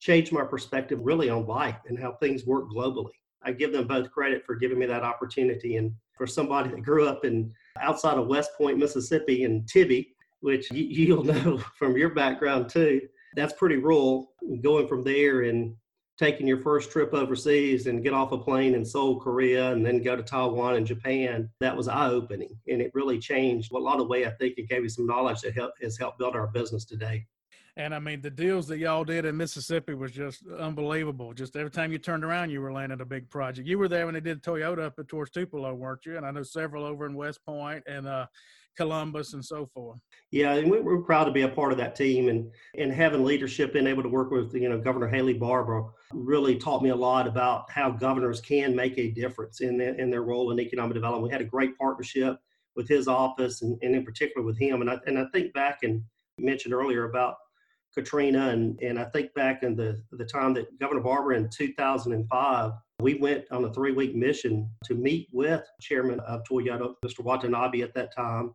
Changed 0.00 0.32
my 0.32 0.44
perspective 0.44 0.98
really 1.00 1.30
on 1.30 1.46
life 1.46 1.78
and 1.86 1.98
how 1.98 2.12
things 2.14 2.44
work 2.44 2.70
globally. 2.70 3.12
I 3.42 3.52
give 3.52 3.72
them 3.72 3.86
both 3.86 4.10
credit 4.10 4.44
for 4.44 4.56
giving 4.56 4.78
me 4.78 4.86
that 4.86 5.04
opportunity. 5.04 5.76
And 5.76 5.92
for 6.16 6.26
somebody 6.26 6.70
that 6.70 6.82
grew 6.82 7.06
up 7.06 7.24
in 7.24 7.52
outside 7.80 8.18
of 8.18 8.26
West 8.26 8.50
Point, 8.58 8.78
Mississippi, 8.78 9.44
and 9.44 9.62
Tibbee, 9.66 10.08
which 10.40 10.70
you'll 10.72 11.24
know 11.32 11.58
from 11.78 11.96
your 11.96 12.10
background 12.10 12.68
too, 12.68 13.00
that's 13.38 13.52
pretty 13.52 13.76
rural. 13.76 14.32
Going 14.62 14.88
from 14.88 15.04
there 15.04 15.42
and 15.42 15.74
taking 16.18 16.48
your 16.48 16.60
first 16.60 16.90
trip 16.90 17.14
overseas 17.14 17.86
and 17.86 18.02
get 18.02 18.12
off 18.12 18.32
a 18.32 18.38
plane 18.38 18.74
in 18.74 18.84
Seoul, 18.84 19.20
Korea, 19.20 19.72
and 19.72 19.86
then 19.86 20.02
go 20.02 20.16
to 20.16 20.22
Taiwan 20.22 20.74
and 20.74 20.86
Japan, 20.86 21.48
that 21.60 21.76
was 21.76 21.86
eye 21.86 22.08
opening. 22.08 22.58
And 22.66 22.82
it 22.82 22.90
really 22.92 23.18
changed 23.18 23.72
a 23.72 23.78
lot 23.78 24.00
of 24.00 24.08
way. 24.08 24.26
I 24.26 24.30
think 24.30 24.58
it 24.58 24.68
gave 24.68 24.82
me 24.82 24.88
some 24.88 25.06
knowledge 25.06 25.42
that 25.42 25.54
help, 25.54 25.72
has 25.80 25.96
helped 25.96 26.18
build 26.18 26.34
our 26.34 26.48
business 26.48 26.84
today. 26.84 27.24
And 27.78 27.94
I 27.94 28.00
mean, 28.00 28.20
the 28.20 28.30
deals 28.30 28.66
that 28.68 28.78
y'all 28.78 29.04
did 29.04 29.24
in 29.24 29.36
Mississippi 29.36 29.94
was 29.94 30.10
just 30.10 30.42
unbelievable. 30.58 31.32
Just 31.32 31.54
every 31.54 31.70
time 31.70 31.92
you 31.92 31.98
turned 31.98 32.24
around, 32.24 32.50
you 32.50 32.60
were 32.60 32.72
landing 32.72 33.00
a 33.00 33.04
big 33.04 33.30
project. 33.30 33.68
You 33.68 33.78
were 33.78 33.86
there 33.86 34.04
when 34.04 34.14
they 34.14 34.20
did 34.20 34.42
Toyota 34.42 34.80
up 34.80 34.98
at 34.98 35.06
towards 35.06 35.30
Tupelo, 35.30 35.72
weren't 35.74 36.04
you? 36.04 36.16
And 36.16 36.26
I 36.26 36.32
know 36.32 36.42
several 36.42 36.84
over 36.84 37.06
in 37.06 37.14
West 37.14 37.38
Point 37.46 37.84
and 37.86 38.08
uh, 38.08 38.26
Columbus 38.76 39.34
and 39.34 39.44
so 39.44 39.66
forth. 39.72 40.00
Yeah, 40.32 40.54
and 40.54 40.68
we, 40.68 40.78
are 40.78 40.98
proud 41.02 41.26
to 41.26 41.30
be 41.30 41.42
a 41.42 41.48
part 41.48 41.70
of 41.70 41.78
that 41.78 41.94
team 41.94 42.28
and 42.28 42.50
and 42.76 42.92
having 42.92 43.24
leadership 43.24 43.76
and 43.76 43.86
able 43.86 44.02
to 44.02 44.08
work 44.08 44.32
with 44.32 44.52
you 44.54 44.68
know 44.68 44.78
Governor 44.80 45.06
Haley 45.06 45.34
Barbour 45.34 45.84
really 46.12 46.56
taught 46.56 46.82
me 46.82 46.90
a 46.90 46.96
lot 46.96 47.28
about 47.28 47.70
how 47.70 47.90
governors 47.90 48.40
can 48.40 48.74
make 48.74 48.98
a 48.98 49.12
difference 49.12 49.60
in 49.60 49.78
their, 49.78 49.94
in 49.94 50.10
their 50.10 50.22
role 50.22 50.50
in 50.50 50.58
economic 50.58 50.94
development. 50.94 51.24
We 51.24 51.32
had 51.32 51.42
a 51.42 51.44
great 51.44 51.78
partnership 51.78 52.38
with 52.74 52.88
his 52.88 53.06
office 53.06 53.62
and, 53.62 53.78
and 53.82 53.94
in 53.94 54.04
particular 54.04 54.44
with 54.44 54.58
him. 54.58 54.80
And 54.80 54.90
I 54.90 54.98
and 55.06 55.16
I 55.16 55.26
think 55.32 55.52
back 55.52 55.84
and 55.84 56.02
mentioned 56.40 56.74
earlier 56.74 57.04
about 57.08 57.36
Katrina 57.94 58.48
and 58.50 58.78
and 58.80 58.98
I 58.98 59.04
think 59.04 59.34
back 59.34 59.62
in 59.62 59.74
the 59.74 60.02
the 60.12 60.24
time 60.24 60.54
that 60.54 60.78
Governor 60.78 61.00
Barbour 61.00 61.32
in 61.32 61.48
2005 61.48 62.72
we 63.00 63.14
went 63.14 63.44
on 63.52 63.64
a 63.64 63.72
three 63.72 63.92
week 63.92 64.16
mission 64.16 64.68
to 64.84 64.94
meet 64.94 65.28
with 65.32 65.62
chairman 65.80 66.18
of 66.20 66.42
Toyota, 66.50 66.94
Mr. 67.04 67.20
Watanabe 67.20 67.82
at 67.82 67.94
that 67.94 68.14
time, 68.14 68.54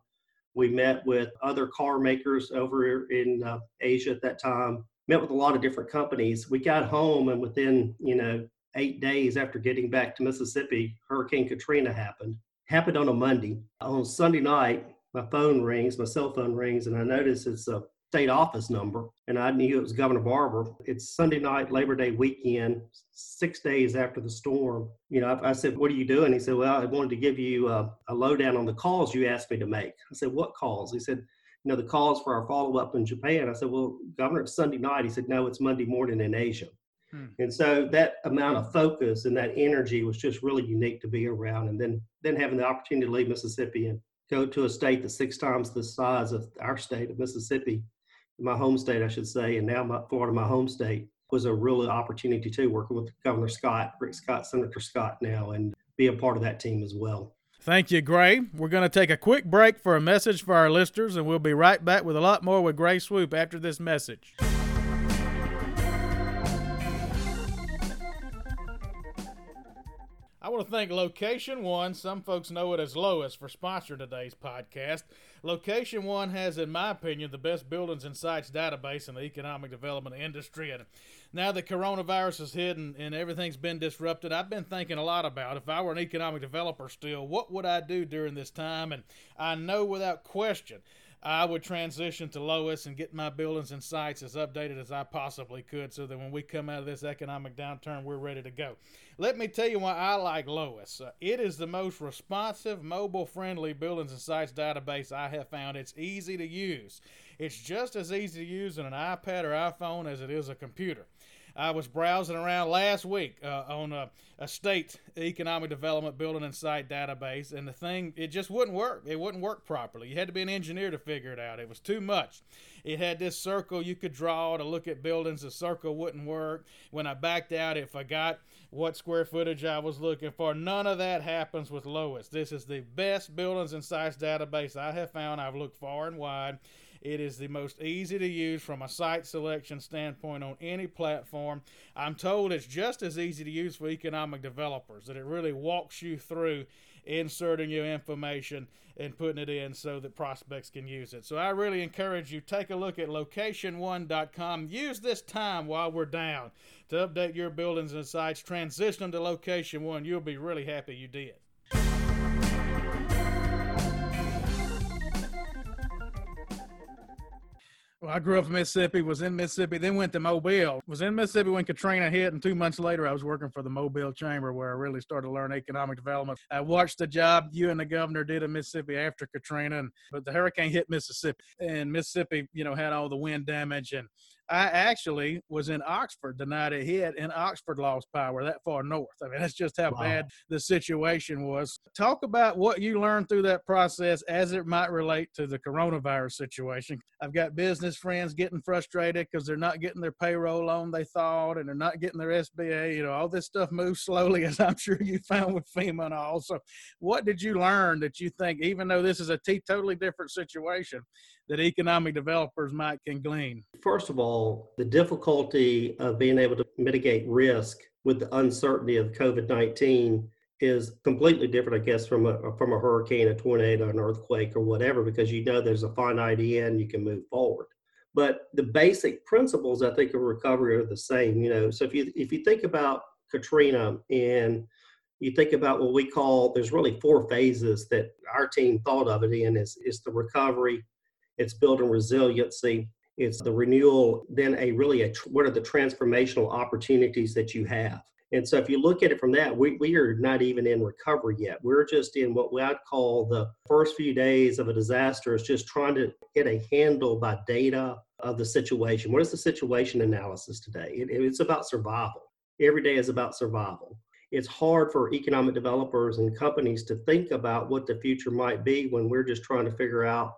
we 0.54 0.68
met 0.68 1.04
with 1.06 1.30
other 1.42 1.66
car 1.68 1.98
makers 1.98 2.50
over 2.52 3.06
in 3.10 3.42
uh, 3.42 3.58
Asia 3.80 4.10
at 4.10 4.22
that 4.22 4.40
time, 4.40 4.84
met 5.08 5.20
with 5.20 5.30
a 5.30 5.34
lot 5.34 5.56
of 5.56 5.62
different 5.62 5.90
companies. 5.90 6.50
We 6.50 6.58
got 6.58 6.84
home, 6.84 7.30
and 7.30 7.40
within, 7.40 7.94
you 7.98 8.14
know, 8.14 8.46
eight 8.76 9.00
days 9.00 9.36
after 9.36 9.58
getting 9.58 9.88
back 9.88 10.14
to 10.16 10.22
Mississippi, 10.22 10.94
Hurricane 11.08 11.48
Katrina 11.48 11.92
happened. 11.92 12.36
Happened 12.66 12.96
on 12.96 13.08
a 13.08 13.14
Monday. 13.14 13.60
On 13.80 14.04
Sunday 14.04 14.40
night, 14.40 14.86
my 15.14 15.24
phone 15.30 15.62
rings, 15.62 15.98
my 15.98 16.04
cell 16.04 16.32
phone 16.32 16.54
rings, 16.54 16.86
and 16.86 16.96
I 16.96 17.02
notice 17.02 17.46
it's 17.46 17.68
a 17.68 17.82
state 18.14 18.28
office 18.28 18.70
number, 18.70 19.08
and 19.26 19.36
I 19.36 19.50
knew 19.50 19.76
it 19.76 19.82
was 19.82 19.92
Governor 19.92 20.20
Barbour. 20.20 20.66
It's 20.84 21.16
Sunday 21.16 21.40
night, 21.40 21.72
Labor 21.72 21.96
Day 21.96 22.12
weekend, 22.12 22.80
six 23.10 23.58
days 23.58 23.96
after 23.96 24.20
the 24.20 24.30
storm. 24.30 24.88
You 25.10 25.20
know, 25.20 25.26
I, 25.26 25.50
I 25.50 25.52
said, 25.52 25.76
"What 25.76 25.90
are 25.90 25.94
you 25.94 26.04
doing?" 26.04 26.32
He 26.32 26.38
said, 26.38 26.54
"Well, 26.54 26.80
I 26.80 26.84
wanted 26.84 27.10
to 27.10 27.16
give 27.16 27.40
you 27.40 27.70
a, 27.70 27.92
a 28.06 28.14
lowdown 28.14 28.56
on 28.56 28.66
the 28.66 28.72
calls 28.72 29.16
you 29.16 29.26
asked 29.26 29.50
me 29.50 29.56
to 29.56 29.66
make." 29.66 29.94
I 30.12 30.14
said, 30.14 30.32
"What 30.32 30.54
calls?" 30.54 30.92
He 30.92 31.00
said, 31.00 31.26
"You 31.64 31.70
know, 31.70 31.74
the 31.74 31.82
calls 31.82 32.22
for 32.22 32.34
our 32.36 32.46
follow 32.46 32.76
up 32.76 32.94
in 32.94 33.04
Japan." 33.04 33.48
I 33.48 33.52
said, 33.52 33.68
"Well, 33.68 33.98
Governor, 34.16 34.42
it's 34.42 34.54
Sunday 34.54 34.78
night." 34.78 35.04
He 35.04 35.10
said, 35.10 35.28
"No, 35.28 35.48
it's 35.48 35.60
Monday 35.60 35.84
morning 35.84 36.20
in 36.20 36.36
Asia." 36.36 36.68
Hmm. 37.10 37.26
And 37.40 37.52
so 37.52 37.88
that 37.90 38.18
amount 38.26 38.58
of 38.58 38.72
focus 38.72 39.24
and 39.24 39.36
that 39.36 39.54
energy 39.56 40.04
was 40.04 40.18
just 40.18 40.40
really 40.40 40.64
unique 40.64 41.00
to 41.00 41.08
be 41.08 41.26
around. 41.26 41.68
And 41.68 41.80
then 41.80 42.00
then 42.22 42.36
having 42.36 42.58
the 42.58 42.64
opportunity 42.64 43.08
to 43.08 43.12
leave 43.12 43.28
Mississippi 43.28 43.88
and 43.88 43.98
go 44.30 44.46
to 44.46 44.66
a 44.66 44.70
state 44.70 45.02
that's 45.02 45.18
six 45.18 45.36
times 45.36 45.70
the 45.70 45.82
size 45.82 46.30
of 46.30 46.46
our 46.60 46.76
state 46.76 47.10
of 47.10 47.18
Mississippi 47.18 47.82
my 48.38 48.56
home 48.56 48.78
state, 48.78 49.02
I 49.02 49.08
should 49.08 49.26
say, 49.26 49.58
and 49.58 49.66
now 49.66 49.84
my 49.84 50.00
Florida, 50.08 50.32
my 50.32 50.46
home 50.46 50.68
state, 50.68 51.08
was 51.30 51.44
a 51.44 51.52
real 51.52 51.88
opportunity 51.88 52.50
too, 52.50 52.70
working 52.70 52.96
with 52.96 53.10
Governor 53.24 53.48
Scott, 53.48 53.94
Rick 54.00 54.14
Scott, 54.14 54.46
Senator 54.46 54.80
Scott 54.80 55.18
now, 55.20 55.50
and 55.52 55.74
be 55.96 56.06
a 56.08 56.12
part 56.12 56.36
of 56.36 56.42
that 56.42 56.60
team 56.60 56.82
as 56.82 56.94
well. 56.94 57.34
Thank 57.60 57.90
you, 57.90 58.02
Gray. 58.02 58.40
We're 58.54 58.68
going 58.68 58.82
to 58.82 58.88
take 58.88 59.10
a 59.10 59.16
quick 59.16 59.46
break 59.46 59.78
for 59.78 59.96
a 59.96 60.00
message 60.00 60.44
for 60.44 60.54
our 60.54 60.70
listeners, 60.70 61.16
and 61.16 61.26
we'll 61.26 61.38
be 61.38 61.54
right 61.54 61.82
back 61.82 62.04
with 62.04 62.16
a 62.16 62.20
lot 62.20 62.44
more 62.44 62.60
with 62.60 62.76
Gray 62.76 62.98
Swoope 62.98 63.32
after 63.32 63.58
this 63.58 63.80
message. 63.80 64.34
I 70.44 70.50
want 70.50 70.66
to 70.66 70.70
thank 70.70 70.90
Location 70.90 71.62
One, 71.62 71.94
some 71.94 72.20
folks 72.20 72.50
know 72.50 72.74
it 72.74 72.80
as 72.80 72.94
LOIS, 72.94 73.34
for 73.34 73.48
sponsoring 73.48 74.00
today's 74.00 74.34
podcast. 74.34 75.04
Location 75.42 76.04
One 76.04 76.28
has, 76.32 76.58
in 76.58 76.70
my 76.70 76.90
opinion, 76.90 77.30
the 77.30 77.38
best 77.38 77.70
buildings 77.70 78.04
and 78.04 78.14
sites 78.14 78.50
database 78.50 79.08
in 79.08 79.14
the 79.14 79.22
economic 79.22 79.70
development 79.70 80.20
industry. 80.20 80.70
And 80.70 80.84
now 81.32 81.50
the 81.50 81.62
coronavirus 81.62 82.42
is 82.42 82.52
hit 82.52 82.76
and 82.76 83.14
everything's 83.14 83.56
been 83.56 83.78
disrupted, 83.78 84.34
I've 84.34 84.50
been 84.50 84.64
thinking 84.64 84.98
a 84.98 85.02
lot 85.02 85.24
about 85.24 85.56
if 85.56 85.66
I 85.66 85.80
were 85.80 85.92
an 85.92 85.98
economic 85.98 86.42
developer 86.42 86.90
still, 86.90 87.26
what 87.26 87.50
would 87.50 87.64
I 87.64 87.80
do 87.80 88.04
during 88.04 88.34
this 88.34 88.50
time? 88.50 88.92
And 88.92 89.02
I 89.38 89.54
know 89.54 89.86
without 89.86 90.24
question 90.24 90.82
I 91.24 91.46
would 91.46 91.62
transition 91.62 92.28
to 92.30 92.40
LOIS 92.40 92.84
and 92.84 92.98
get 92.98 93.14
my 93.14 93.30
buildings 93.30 93.72
and 93.72 93.82
sites 93.82 94.22
as 94.22 94.34
updated 94.34 94.78
as 94.78 94.92
I 94.92 95.04
possibly 95.04 95.62
could 95.62 95.94
so 95.94 96.06
that 96.06 96.18
when 96.18 96.30
we 96.30 96.42
come 96.42 96.68
out 96.68 96.80
of 96.80 96.86
this 96.86 97.02
economic 97.02 97.56
downturn, 97.56 98.04
we're 98.04 98.18
ready 98.18 98.42
to 98.42 98.50
go. 98.50 98.76
Let 99.16 99.38
me 99.38 99.48
tell 99.48 99.66
you 99.66 99.78
why 99.78 99.94
I 99.94 100.16
like 100.16 100.46
LOIS. 100.46 101.00
Uh, 101.00 101.12
it 101.22 101.40
is 101.40 101.56
the 101.56 101.66
most 101.66 102.02
responsive, 102.02 102.82
mobile 102.82 103.24
friendly 103.24 103.72
buildings 103.72 104.12
and 104.12 104.20
sites 104.20 104.52
database 104.52 105.12
I 105.12 105.28
have 105.28 105.48
found. 105.48 105.78
It's 105.78 105.94
easy 105.96 106.36
to 106.36 106.46
use. 106.46 107.00
It's 107.38 107.58
just 107.58 107.96
as 107.96 108.12
easy 108.12 108.44
to 108.44 108.50
use 108.50 108.78
on 108.78 108.84
an 108.84 108.92
iPad 108.92 109.44
or 109.44 109.52
iPhone 109.52 110.06
as 110.06 110.20
it 110.20 110.30
is 110.30 110.50
a 110.50 110.54
computer. 110.54 111.06
I 111.56 111.70
was 111.70 111.86
browsing 111.86 112.36
around 112.36 112.70
last 112.70 113.04
week 113.04 113.36
uh, 113.44 113.64
on 113.68 113.92
a, 113.92 114.10
a, 114.40 114.48
state 114.48 114.96
economic 115.16 115.70
development 115.70 116.18
building 116.18 116.42
and 116.42 116.54
site 116.54 116.88
database, 116.88 117.52
and 117.52 117.68
the 117.68 117.72
thing, 117.72 118.12
it 118.16 118.28
just 118.28 118.50
wouldn't 118.50 118.76
work. 118.76 119.04
It 119.06 119.20
wouldn't 119.20 119.42
work 119.42 119.64
properly. 119.64 120.08
You 120.08 120.16
had 120.16 120.26
to 120.26 120.34
be 120.34 120.42
an 120.42 120.48
engineer 120.48 120.90
to 120.90 120.98
figure 120.98 121.32
it 121.32 121.38
out. 121.38 121.60
It 121.60 121.68
was 121.68 121.78
too 121.78 122.00
much. 122.00 122.42
It 122.82 122.98
had 122.98 123.20
this 123.20 123.38
circle 123.38 123.82
you 123.82 123.94
could 123.94 124.12
draw 124.12 124.56
to 124.56 124.64
look 124.64 124.88
at 124.88 125.02
buildings. 125.02 125.42
The 125.42 125.50
circle 125.50 125.94
wouldn't 125.94 126.26
work. 126.26 126.66
When 126.90 127.06
I 127.06 127.14
backed 127.14 127.52
out, 127.52 127.76
it 127.76 127.88
forgot 127.88 128.40
what 128.70 128.96
square 128.96 129.24
footage 129.24 129.64
I 129.64 129.78
was 129.78 130.00
looking 130.00 130.32
for. 130.32 130.54
None 130.54 130.88
of 130.88 130.98
that 130.98 131.22
happens 131.22 131.70
with 131.70 131.86
LOIS. 131.86 132.28
This 132.28 132.50
is 132.50 132.64
the 132.64 132.80
best 132.80 133.36
buildings 133.36 133.72
and 133.72 133.84
sites 133.84 134.16
database 134.16 134.76
I 134.76 134.90
have 134.90 135.12
found. 135.12 135.40
I've 135.40 135.54
looked 135.54 135.78
far 135.78 136.08
and 136.08 136.18
wide. 136.18 136.58
It 137.04 137.20
is 137.20 137.36
the 137.36 137.48
most 137.48 137.82
easy 137.82 138.18
to 138.18 138.26
use 138.26 138.62
from 138.62 138.80
a 138.80 138.88
site 138.88 139.26
selection 139.26 139.78
standpoint 139.78 140.42
on 140.42 140.56
any 140.58 140.86
platform. 140.86 141.60
I'm 141.94 142.14
told 142.14 142.50
it's 142.50 142.66
just 142.66 143.02
as 143.02 143.18
easy 143.18 143.44
to 143.44 143.50
use 143.50 143.76
for 143.76 143.88
economic 143.88 144.40
developers, 144.40 145.04
that 145.06 145.16
it 145.18 145.24
really 145.26 145.52
walks 145.52 146.00
you 146.00 146.16
through 146.16 146.64
inserting 147.04 147.68
your 147.68 147.84
information 147.84 148.68
and 148.96 149.18
putting 149.18 149.42
it 149.42 149.50
in 149.50 149.74
so 149.74 150.00
that 150.00 150.16
prospects 150.16 150.70
can 150.70 150.86
use 150.86 151.12
it. 151.12 151.26
So 151.26 151.36
I 151.36 151.50
really 151.50 151.82
encourage 151.82 152.32
you 152.32 152.40
take 152.40 152.70
a 152.70 152.76
look 152.76 152.98
at 152.98 153.08
location1.com. 153.08 154.68
Use 154.70 155.00
this 155.00 155.20
time 155.20 155.66
while 155.66 155.92
we're 155.92 156.06
down 156.06 156.52
to 156.88 157.06
update 157.06 157.34
your 157.34 157.50
buildings 157.50 157.92
and 157.92 158.06
sites, 158.06 158.40
transition 158.40 159.02
them 159.02 159.12
to 159.12 159.20
location 159.20 159.82
1. 159.82 160.06
You'll 160.06 160.20
be 160.20 160.38
really 160.38 160.64
happy 160.64 160.94
you 160.94 161.08
did. 161.08 161.34
Well, 168.04 168.14
I 168.14 168.18
grew 168.18 168.38
up 168.38 168.44
in 168.44 168.52
Mississippi, 168.52 169.00
was 169.00 169.22
in 169.22 169.34
Mississippi, 169.34 169.78
then 169.78 169.96
went 169.96 170.12
to 170.12 170.20
Mobile. 170.20 170.82
Was 170.86 171.00
in 171.00 171.14
Mississippi 171.14 171.48
when 171.48 171.64
Katrina 171.64 172.10
hit, 172.10 172.34
and 172.34 172.42
two 172.42 172.54
months 172.54 172.78
later, 172.78 173.08
I 173.08 173.12
was 173.12 173.24
working 173.24 173.48
for 173.48 173.62
the 173.62 173.70
Mobile 173.70 174.12
Chamber, 174.12 174.52
where 174.52 174.68
I 174.68 174.74
really 174.74 175.00
started 175.00 175.28
to 175.28 175.32
learn 175.32 175.54
economic 175.54 175.96
development. 175.96 176.38
I 176.50 176.60
watched 176.60 176.98
the 176.98 177.06
job 177.06 177.48
you 177.52 177.70
and 177.70 177.80
the 177.80 177.86
governor 177.86 178.22
did 178.22 178.42
in 178.42 178.52
Mississippi 178.52 178.98
after 178.98 179.26
Katrina, 179.26 179.78
and, 179.78 179.90
but 180.12 180.26
the 180.26 180.32
hurricane 180.32 180.70
hit 180.70 180.90
Mississippi, 180.90 181.42
and 181.60 181.90
Mississippi, 181.90 182.46
you 182.52 182.62
know, 182.62 182.74
had 182.74 182.92
all 182.92 183.08
the 183.08 183.16
wind 183.16 183.46
damage, 183.46 183.92
and 183.92 184.06
I 184.50 184.64
actually 184.66 185.40
was 185.48 185.70
in 185.70 185.82
Oxford 185.86 186.36
the 186.38 186.44
night 186.46 186.72
it 186.72 186.84
hit, 186.84 187.14
and 187.18 187.32
Oxford 187.32 187.78
lost 187.78 188.08
power 188.14 188.44
that 188.44 188.62
far 188.64 188.82
north. 188.82 189.08
I 189.22 189.28
mean, 189.28 189.40
that's 189.40 189.54
just 189.54 189.78
how 189.78 189.92
wow. 189.92 190.00
bad 190.00 190.26
the 190.50 190.60
situation 190.60 191.46
was. 191.46 191.80
Talk 191.96 192.22
about 192.22 192.58
what 192.58 192.80
you 192.80 193.00
learned 193.00 193.28
through 193.28 193.42
that 193.42 193.64
process 193.64 194.22
as 194.22 194.52
it 194.52 194.66
might 194.66 194.90
relate 194.90 195.28
to 195.34 195.46
the 195.46 195.58
coronavirus 195.58 196.32
situation. 196.32 197.00
I've 197.22 197.32
got 197.32 197.56
business 197.56 197.96
friends 197.96 198.34
getting 198.34 198.60
frustrated 198.60 199.26
because 199.30 199.46
they're 199.46 199.56
not 199.56 199.80
getting 199.80 200.02
their 200.02 200.12
payroll 200.12 200.68
on 200.68 200.90
they 200.90 201.04
thought, 201.04 201.56
and 201.56 201.66
they're 201.66 201.74
not 201.74 202.00
getting 202.00 202.18
their 202.18 202.42
SBA. 202.42 202.96
You 202.96 203.04
know, 203.04 203.12
all 203.12 203.28
this 203.28 203.46
stuff 203.46 203.72
moves 203.72 204.02
slowly, 204.02 204.44
as 204.44 204.60
I'm 204.60 204.76
sure 204.76 204.98
you 205.00 205.18
found 205.20 205.54
with 205.54 205.66
FEMA 205.74 206.06
and 206.06 206.14
all. 206.14 206.40
So, 206.40 206.58
what 206.98 207.24
did 207.24 207.40
you 207.40 207.54
learn 207.54 208.00
that 208.00 208.20
you 208.20 208.30
think, 208.38 208.60
even 208.62 208.88
though 208.88 209.02
this 209.02 209.20
is 209.20 209.30
a 209.30 209.38
t- 209.38 209.62
totally 209.66 209.94
different 209.96 210.32
situation, 210.32 211.00
that 211.48 211.60
economic 211.60 212.14
developers 212.14 212.72
might 212.72 213.00
can 213.06 213.20
glean? 213.20 213.64
First 213.82 214.10
of 214.10 214.18
all, 214.18 214.72
the 214.78 214.84
difficulty 214.84 215.96
of 215.98 216.18
being 216.18 216.38
able 216.38 216.56
to 216.56 216.66
mitigate 216.78 217.26
risk 217.28 217.78
with 218.04 218.20
the 218.20 218.36
uncertainty 218.36 218.96
of 218.96 219.12
COVID 219.12 219.48
19 219.48 220.28
is 220.60 220.92
completely 221.02 221.46
different, 221.46 221.82
I 221.82 221.84
guess, 221.84 222.06
from 222.06 222.26
a 222.26 222.56
from 222.56 222.72
a 222.72 222.78
hurricane, 222.78 223.28
a 223.28 223.34
tornado, 223.34 223.88
an 223.88 223.98
earthquake, 223.98 224.56
or 224.56 224.60
whatever, 224.60 225.02
because 225.02 225.30
you 225.30 225.44
know 225.44 225.60
there's 225.60 225.82
a 225.82 225.92
finite 225.94 226.40
end, 226.40 226.80
you 226.80 226.88
can 226.88 227.04
move 227.04 227.26
forward. 227.28 227.66
But 228.14 228.48
the 228.54 228.62
basic 228.62 229.26
principles, 229.26 229.82
I 229.82 229.92
think, 229.92 230.14
of 230.14 230.20
recovery 230.20 230.76
are 230.76 230.86
the 230.86 230.96
same. 230.96 231.42
You 231.42 231.50
know, 231.50 231.70
so 231.70 231.84
if 231.84 231.94
you 231.94 232.12
if 232.14 232.32
you 232.32 232.44
think 232.44 232.62
about 232.62 233.02
Katrina 233.30 233.98
and 234.10 234.64
you 235.20 235.32
think 235.32 235.52
about 235.52 235.80
what 235.80 235.92
we 235.92 236.06
call 236.06 236.52
there's 236.52 236.72
really 236.72 236.98
four 237.00 237.28
phases 237.28 237.88
that 237.88 238.10
our 238.32 238.46
team 238.46 238.80
thought 238.80 239.08
of 239.08 239.22
it 239.24 239.32
in 239.32 239.56
is 239.56 239.76
is 239.84 240.00
the 240.02 240.10
recovery, 240.10 240.84
it's 241.38 241.54
building 241.54 241.88
resiliency, 241.88 242.88
it's 243.16 243.40
the 243.40 243.52
renewal, 243.52 244.24
then 244.28 244.56
a 244.58 244.72
really 244.72 245.02
a, 245.02 245.12
what 245.26 245.46
are 245.46 245.50
the 245.50 245.60
transformational 245.60 246.50
opportunities 246.52 247.34
that 247.34 247.54
you 247.54 247.64
have. 247.64 248.02
And 248.32 248.46
so 248.46 248.56
if 248.56 248.68
you 248.68 248.82
look 248.82 249.04
at 249.04 249.12
it 249.12 249.20
from 249.20 249.30
that, 249.32 249.56
we, 249.56 249.76
we 249.76 249.94
are 249.94 250.16
not 250.16 250.42
even 250.42 250.66
in 250.66 250.82
recovery 250.82 251.36
yet. 251.38 251.58
We're 251.62 251.84
just 251.84 252.16
in 252.16 252.34
what 252.34 252.50
I'd 252.60 252.78
call 252.88 253.26
the 253.26 253.48
first 253.68 253.94
few 253.94 254.12
days 254.12 254.58
of 254.58 254.66
a 254.66 254.72
disaster 254.72 255.36
is 255.36 255.44
just 255.44 255.68
trying 255.68 255.94
to 255.94 256.12
get 256.34 256.48
a 256.48 256.66
handle 256.72 257.16
by 257.16 257.38
data 257.46 257.96
of 258.18 258.36
the 258.36 258.44
situation. 258.44 259.12
What 259.12 259.22
is 259.22 259.30
the 259.30 259.36
situation 259.36 260.00
analysis 260.00 260.58
today? 260.58 260.94
It, 260.94 261.08
it's 261.10 261.40
about 261.40 261.68
survival. 261.68 262.22
Every 262.60 262.82
day 262.82 262.96
is 262.96 263.08
about 263.08 263.36
survival. 263.36 263.98
It's 264.32 264.48
hard 264.48 264.90
for 264.90 265.12
economic 265.14 265.54
developers 265.54 266.18
and 266.18 266.36
companies 266.36 266.82
to 266.84 266.96
think 266.96 267.30
about 267.30 267.68
what 267.68 267.86
the 267.86 268.00
future 268.00 268.32
might 268.32 268.64
be 268.64 268.88
when 268.88 269.08
we're 269.08 269.22
just 269.22 269.44
trying 269.44 269.64
to 269.66 269.70
figure 269.70 270.04
out 270.04 270.32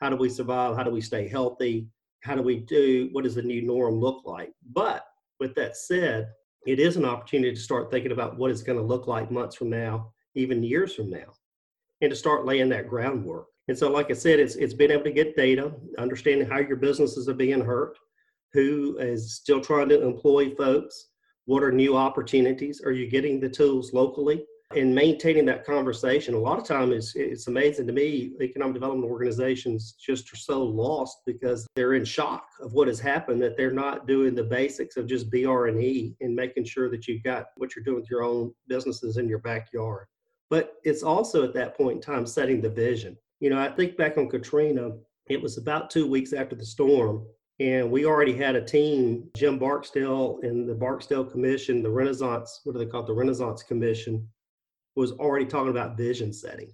how 0.00 0.08
do 0.10 0.16
we 0.16 0.28
survive? 0.28 0.76
How 0.76 0.82
do 0.82 0.90
we 0.90 1.00
stay 1.00 1.28
healthy? 1.28 1.88
How 2.22 2.34
do 2.34 2.42
we 2.42 2.56
do? 2.60 3.08
What 3.12 3.24
does 3.24 3.34
the 3.34 3.42
new 3.42 3.62
norm 3.62 3.94
look 3.94 4.22
like? 4.24 4.52
But 4.72 5.04
with 5.40 5.54
that 5.54 5.76
said, 5.76 6.28
it 6.66 6.80
is 6.80 6.96
an 6.96 7.04
opportunity 7.04 7.54
to 7.54 7.60
start 7.60 7.90
thinking 7.90 8.12
about 8.12 8.36
what 8.36 8.50
it's 8.50 8.62
going 8.62 8.78
to 8.78 8.84
look 8.84 9.06
like 9.06 9.30
months 9.30 9.56
from 9.56 9.70
now, 9.70 10.12
even 10.34 10.62
years 10.62 10.94
from 10.94 11.10
now, 11.10 11.32
and 12.00 12.10
to 12.10 12.16
start 12.16 12.46
laying 12.46 12.68
that 12.70 12.88
groundwork. 12.88 13.46
And 13.68 13.78
so, 13.78 13.90
like 13.90 14.10
I 14.10 14.14
said, 14.14 14.40
it's 14.40 14.56
it's 14.56 14.74
being 14.74 14.90
able 14.90 15.04
to 15.04 15.12
get 15.12 15.36
data, 15.36 15.72
understanding 15.98 16.48
how 16.48 16.58
your 16.58 16.76
businesses 16.76 17.28
are 17.28 17.34
being 17.34 17.60
hurt, 17.60 17.98
who 18.52 18.96
is 18.98 19.34
still 19.34 19.60
trying 19.60 19.88
to 19.90 20.02
employ 20.02 20.54
folks, 20.54 21.08
what 21.44 21.62
are 21.62 21.72
new 21.72 21.96
opportunities, 21.96 22.80
are 22.84 22.92
you 22.92 23.10
getting 23.10 23.40
the 23.40 23.48
tools 23.48 23.92
locally, 23.92 24.44
and 24.76 24.94
maintaining 24.94 25.46
that 25.46 25.64
conversation 25.64 26.34
a 26.34 26.38
lot 26.38 26.58
of 26.58 26.64
time 26.64 26.92
is 26.92 27.14
it's 27.14 27.46
amazing 27.46 27.86
to 27.86 27.92
me 27.92 28.32
economic 28.42 28.74
development 28.74 29.10
organizations 29.10 29.92
just 29.92 30.30
are 30.32 30.36
so 30.36 30.62
lost 30.62 31.18
because 31.24 31.66
they're 31.74 31.94
in 31.94 32.04
shock 32.04 32.46
of 32.60 32.74
what 32.74 32.86
has 32.86 33.00
happened 33.00 33.40
that 33.40 33.56
they're 33.56 33.70
not 33.70 34.06
doing 34.06 34.34
the 34.34 34.42
basics 34.42 34.98
of 34.98 35.06
just 35.06 35.30
br&e 35.30 36.14
and 36.20 36.34
making 36.36 36.64
sure 36.64 36.90
that 36.90 37.08
you've 37.08 37.22
got 37.22 37.46
what 37.56 37.74
you're 37.74 37.84
doing 37.84 38.00
with 38.00 38.10
your 38.10 38.22
own 38.22 38.52
businesses 38.68 39.16
in 39.16 39.26
your 39.28 39.38
backyard. 39.38 40.06
But 40.50 40.74
it's 40.84 41.02
also 41.02 41.44
at 41.44 41.54
that 41.54 41.76
point 41.76 41.96
in 41.96 42.02
time 42.02 42.26
setting 42.26 42.60
the 42.60 42.70
vision. 42.70 43.16
You 43.40 43.50
know 43.50 43.58
i 43.58 43.70
think 43.70 43.96
back 43.96 44.18
on 44.18 44.28
katrina 44.28 44.90
it 45.30 45.40
was 45.40 45.56
about 45.56 45.90
two 45.90 46.06
weeks 46.06 46.32
after 46.32 46.56
the 46.56 46.66
storm 46.66 47.24
and 47.60 47.90
we 47.90 48.04
already 48.04 48.34
had 48.34 48.56
a 48.56 48.64
team 48.64 49.30
jim 49.36 49.58
barksdale 49.58 50.40
and 50.42 50.68
the 50.68 50.74
barksdale 50.74 51.24
commission 51.24 51.82
the 51.82 51.90
renaissance 51.90 52.60
what 52.64 52.72
do 52.72 52.78
they 52.80 52.90
call 52.90 53.04
the 53.04 53.12
renaissance 53.12 53.62
commission 53.62 54.28
was 54.98 55.12
already 55.12 55.46
talking 55.46 55.70
about 55.70 55.96
vision 55.96 56.32
setting. 56.32 56.70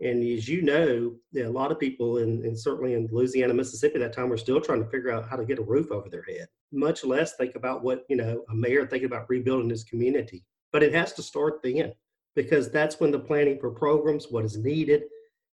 And 0.00 0.24
as 0.24 0.48
you 0.48 0.62
know, 0.62 1.14
a 1.36 1.48
lot 1.48 1.70
of 1.70 1.78
people, 1.78 2.18
in, 2.18 2.42
and 2.44 2.58
certainly 2.58 2.94
in 2.94 3.06
Louisiana, 3.12 3.52
Mississippi, 3.52 3.98
that 3.98 4.14
time 4.14 4.30
were 4.30 4.38
still 4.38 4.60
trying 4.60 4.82
to 4.82 4.88
figure 4.88 5.12
out 5.12 5.28
how 5.28 5.36
to 5.36 5.44
get 5.44 5.58
a 5.58 5.62
roof 5.62 5.90
over 5.92 6.08
their 6.08 6.22
head. 6.22 6.48
Much 6.72 7.04
less 7.04 7.36
think 7.36 7.54
about 7.56 7.82
what 7.82 8.06
you 8.08 8.16
know 8.16 8.42
a 8.50 8.54
mayor 8.54 8.86
thinking 8.86 9.06
about 9.06 9.28
rebuilding 9.28 9.68
his 9.68 9.84
community. 9.84 10.42
But 10.72 10.82
it 10.82 10.94
has 10.94 11.12
to 11.14 11.22
start 11.22 11.60
then, 11.62 11.92
because 12.34 12.70
that's 12.70 12.98
when 12.98 13.10
the 13.10 13.18
planning 13.18 13.58
for 13.60 13.70
programs, 13.70 14.28
what 14.30 14.44
is 14.44 14.56
needed, 14.56 15.02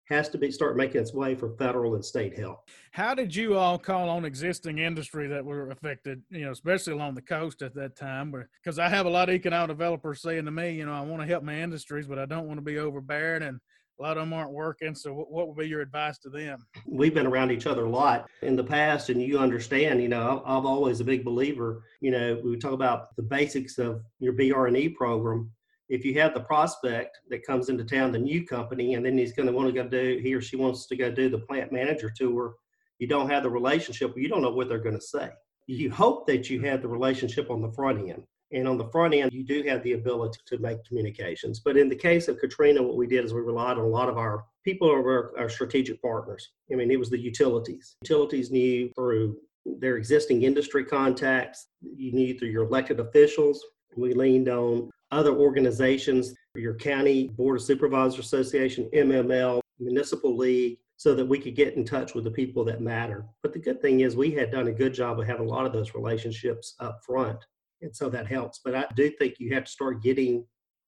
has 0.07 0.29
to 0.29 0.37
be 0.37 0.51
start 0.51 0.77
making 0.77 1.01
its 1.01 1.13
way 1.13 1.35
for 1.35 1.55
federal 1.57 1.95
and 1.95 2.05
state 2.05 2.37
help. 2.37 2.69
How 2.91 3.13
did 3.15 3.35
you 3.35 3.57
all 3.57 3.77
call 3.77 4.09
on 4.09 4.25
existing 4.25 4.77
industry 4.77 5.27
that 5.27 5.43
were 5.43 5.71
affected, 5.71 6.21
you 6.29 6.45
know, 6.45 6.51
especially 6.51 6.93
along 6.93 7.15
the 7.15 7.21
coast 7.21 7.61
at 7.61 7.73
that 7.75 7.95
time? 7.95 8.33
Because 8.63 8.79
I 8.79 8.87
have 8.89 9.05
a 9.05 9.09
lot 9.09 9.29
of 9.29 9.35
economic 9.35 9.69
developers 9.69 10.21
saying 10.21 10.45
to 10.45 10.51
me, 10.51 10.71
you 10.71 10.85
know, 10.85 10.93
I 10.93 11.01
want 11.01 11.21
to 11.21 11.27
help 11.27 11.43
my 11.43 11.59
industries, 11.59 12.07
but 12.07 12.19
I 12.19 12.25
don't 12.25 12.47
want 12.47 12.57
to 12.57 12.63
be 12.63 12.77
overbearing 12.77 13.43
and 13.43 13.59
a 13.97 14.01
lot 14.01 14.17
of 14.17 14.23
them 14.23 14.33
aren't 14.33 14.51
working. 14.51 14.93
So, 14.93 15.13
what 15.13 15.47
would 15.47 15.57
be 15.57 15.67
your 15.67 15.81
advice 15.81 16.17
to 16.19 16.29
them? 16.29 16.65
We've 16.85 17.13
been 17.13 17.25
around 17.25 17.51
each 17.51 17.65
other 17.65 17.85
a 17.85 17.89
lot 17.89 18.29
in 18.41 18.55
the 18.55 18.63
past, 18.63 19.09
and 19.09 19.21
you 19.21 19.39
understand. 19.39 20.01
You 20.01 20.09
know, 20.09 20.43
I'm 20.45 20.65
always 20.65 20.99
a 20.99 21.05
big 21.05 21.23
believer. 21.23 21.83
You 22.01 22.11
know, 22.11 22.41
we 22.43 22.57
talk 22.57 22.73
about 22.73 23.15
the 23.15 23.23
basics 23.23 23.77
of 23.77 24.01
your 24.19 24.33
BR&E 24.33 24.89
program 24.89 25.49
if 25.89 26.03
you 26.03 26.19
have 26.19 26.33
the 26.33 26.41
prospect 26.41 27.19
that 27.29 27.45
comes 27.45 27.69
into 27.69 27.83
town, 27.83 28.11
the 28.11 28.19
new 28.19 28.45
company, 28.45 28.95
and 28.95 29.05
then 29.05 29.17
he's 29.17 29.33
going 29.33 29.47
to 29.47 29.53
want 29.53 29.67
to 29.67 29.83
go 29.83 29.87
do, 29.87 30.19
he 30.21 30.33
or 30.33 30.41
she 30.41 30.55
wants 30.55 30.87
to 30.87 30.95
go 30.95 31.11
do 31.11 31.29
the 31.29 31.39
plant 31.39 31.71
manager 31.71 32.11
tour, 32.15 32.55
you 32.99 33.07
don't 33.07 33.29
have 33.29 33.43
the 33.43 33.49
relationship, 33.49 34.13
you 34.17 34.27
don't 34.27 34.41
know 34.41 34.51
what 34.51 34.69
they're 34.69 34.79
going 34.79 34.95
to 34.95 35.01
say. 35.01 35.29
You 35.67 35.91
hope 35.91 36.27
that 36.27 36.49
you 36.49 36.61
have 36.61 36.81
the 36.81 36.87
relationship 36.87 37.49
on 37.49 37.61
the 37.61 37.71
front 37.71 38.09
end. 38.09 38.23
And 38.51 38.67
on 38.67 38.77
the 38.77 38.89
front 38.89 39.13
end, 39.13 39.33
you 39.33 39.43
do 39.43 39.63
have 39.67 39.83
the 39.83 39.93
ability 39.93 40.39
to 40.47 40.59
make 40.59 40.85
communications. 40.85 41.59
But 41.59 41.77
in 41.77 41.89
the 41.89 41.95
case 41.95 42.27
of 42.27 42.39
Katrina, 42.39 42.81
what 42.81 42.95
we 42.95 43.07
did 43.07 43.25
is 43.25 43.33
we 43.33 43.41
relied 43.41 43.77
on 43.77 43.83
a 43.83 43.87
lot 43.87 44.07
of 44.07 44.17
our 44.17 44.45
people 44.63 44.89
are 44.89 45.37
our 45.37 45.49
strategic 45.49 46.01
partners. 46.01 46.51
I 46.71 46.75
mean, 46.75 46.91
it 46.91 46.99
was 46.99 47.09
the 47.09 47.19
utilities. 47.19 47.97
Utilities 48.03 48.51
knew 48.51 48.91
through 48.95 49.37
their 49.65 49.97
existing 49.97 50.43
industry 50.43 50.85
contacts, 50.85 51.67
you 51.81 52.11
knew 52.11 52.37
through 52.37 52.49
your 52.49 52.63
elected 52.63 52.99
officials. 52.99 53.63
We 53.97 54.13
leaned 54.13 54.47
on 54.47 54.91
other 55.11 55.33
organizations, 55.33 56.33
your 56.55 56.75
county 56.75 57.29
board 57.29 57.57
of 57.57 57.63
supervisors 57.63 58.25
association, 58.25 58.89
MML, 58.93 59.61
municipal 59.79 60.35
league, 60.35 60.77
so 60.97 61.13
that 61.13 61.25
we 61.25 61.39
could 61.39 61.55
get 61.55 61.75
in 61.75 61.83
touch 61.83 62.15
with 62.15 62.23
the 62.23 62.31
people 62.31 62.63
that 62.65 62.81
matter. 62.81 63.25
But 63.43 63.53
the 63.53 63.59
good 63.59 63.81
thing 63.81 63.99
is 64.01 64.15
we 64.15 64.31
had 64.31 64.51
done 64.51 64.67
a 64.67 64.73
good 64.73 64.93
job 64.93 65.19
of 65.19 65.27
having 65.27 65.47
a 65.47 65.51
lot 65.51 65.65
of 65.65 65.73
those 65.73 65.93
relationships 65.93 66.75
up 66.79 67.03
front. 67.05 67.39
And 67.81 67.95
so 67.95 68.09
that 68.09 68.27
helps. 68.27 68.61
But 68.63 68.75
I 68.75 68.85
do 68.95 69.09
think 69.09 69.35
you 69.39 69.53
have 69.53 69.65
to 69.65 69.71
start 69.71 70.01
getting 70.01 70.45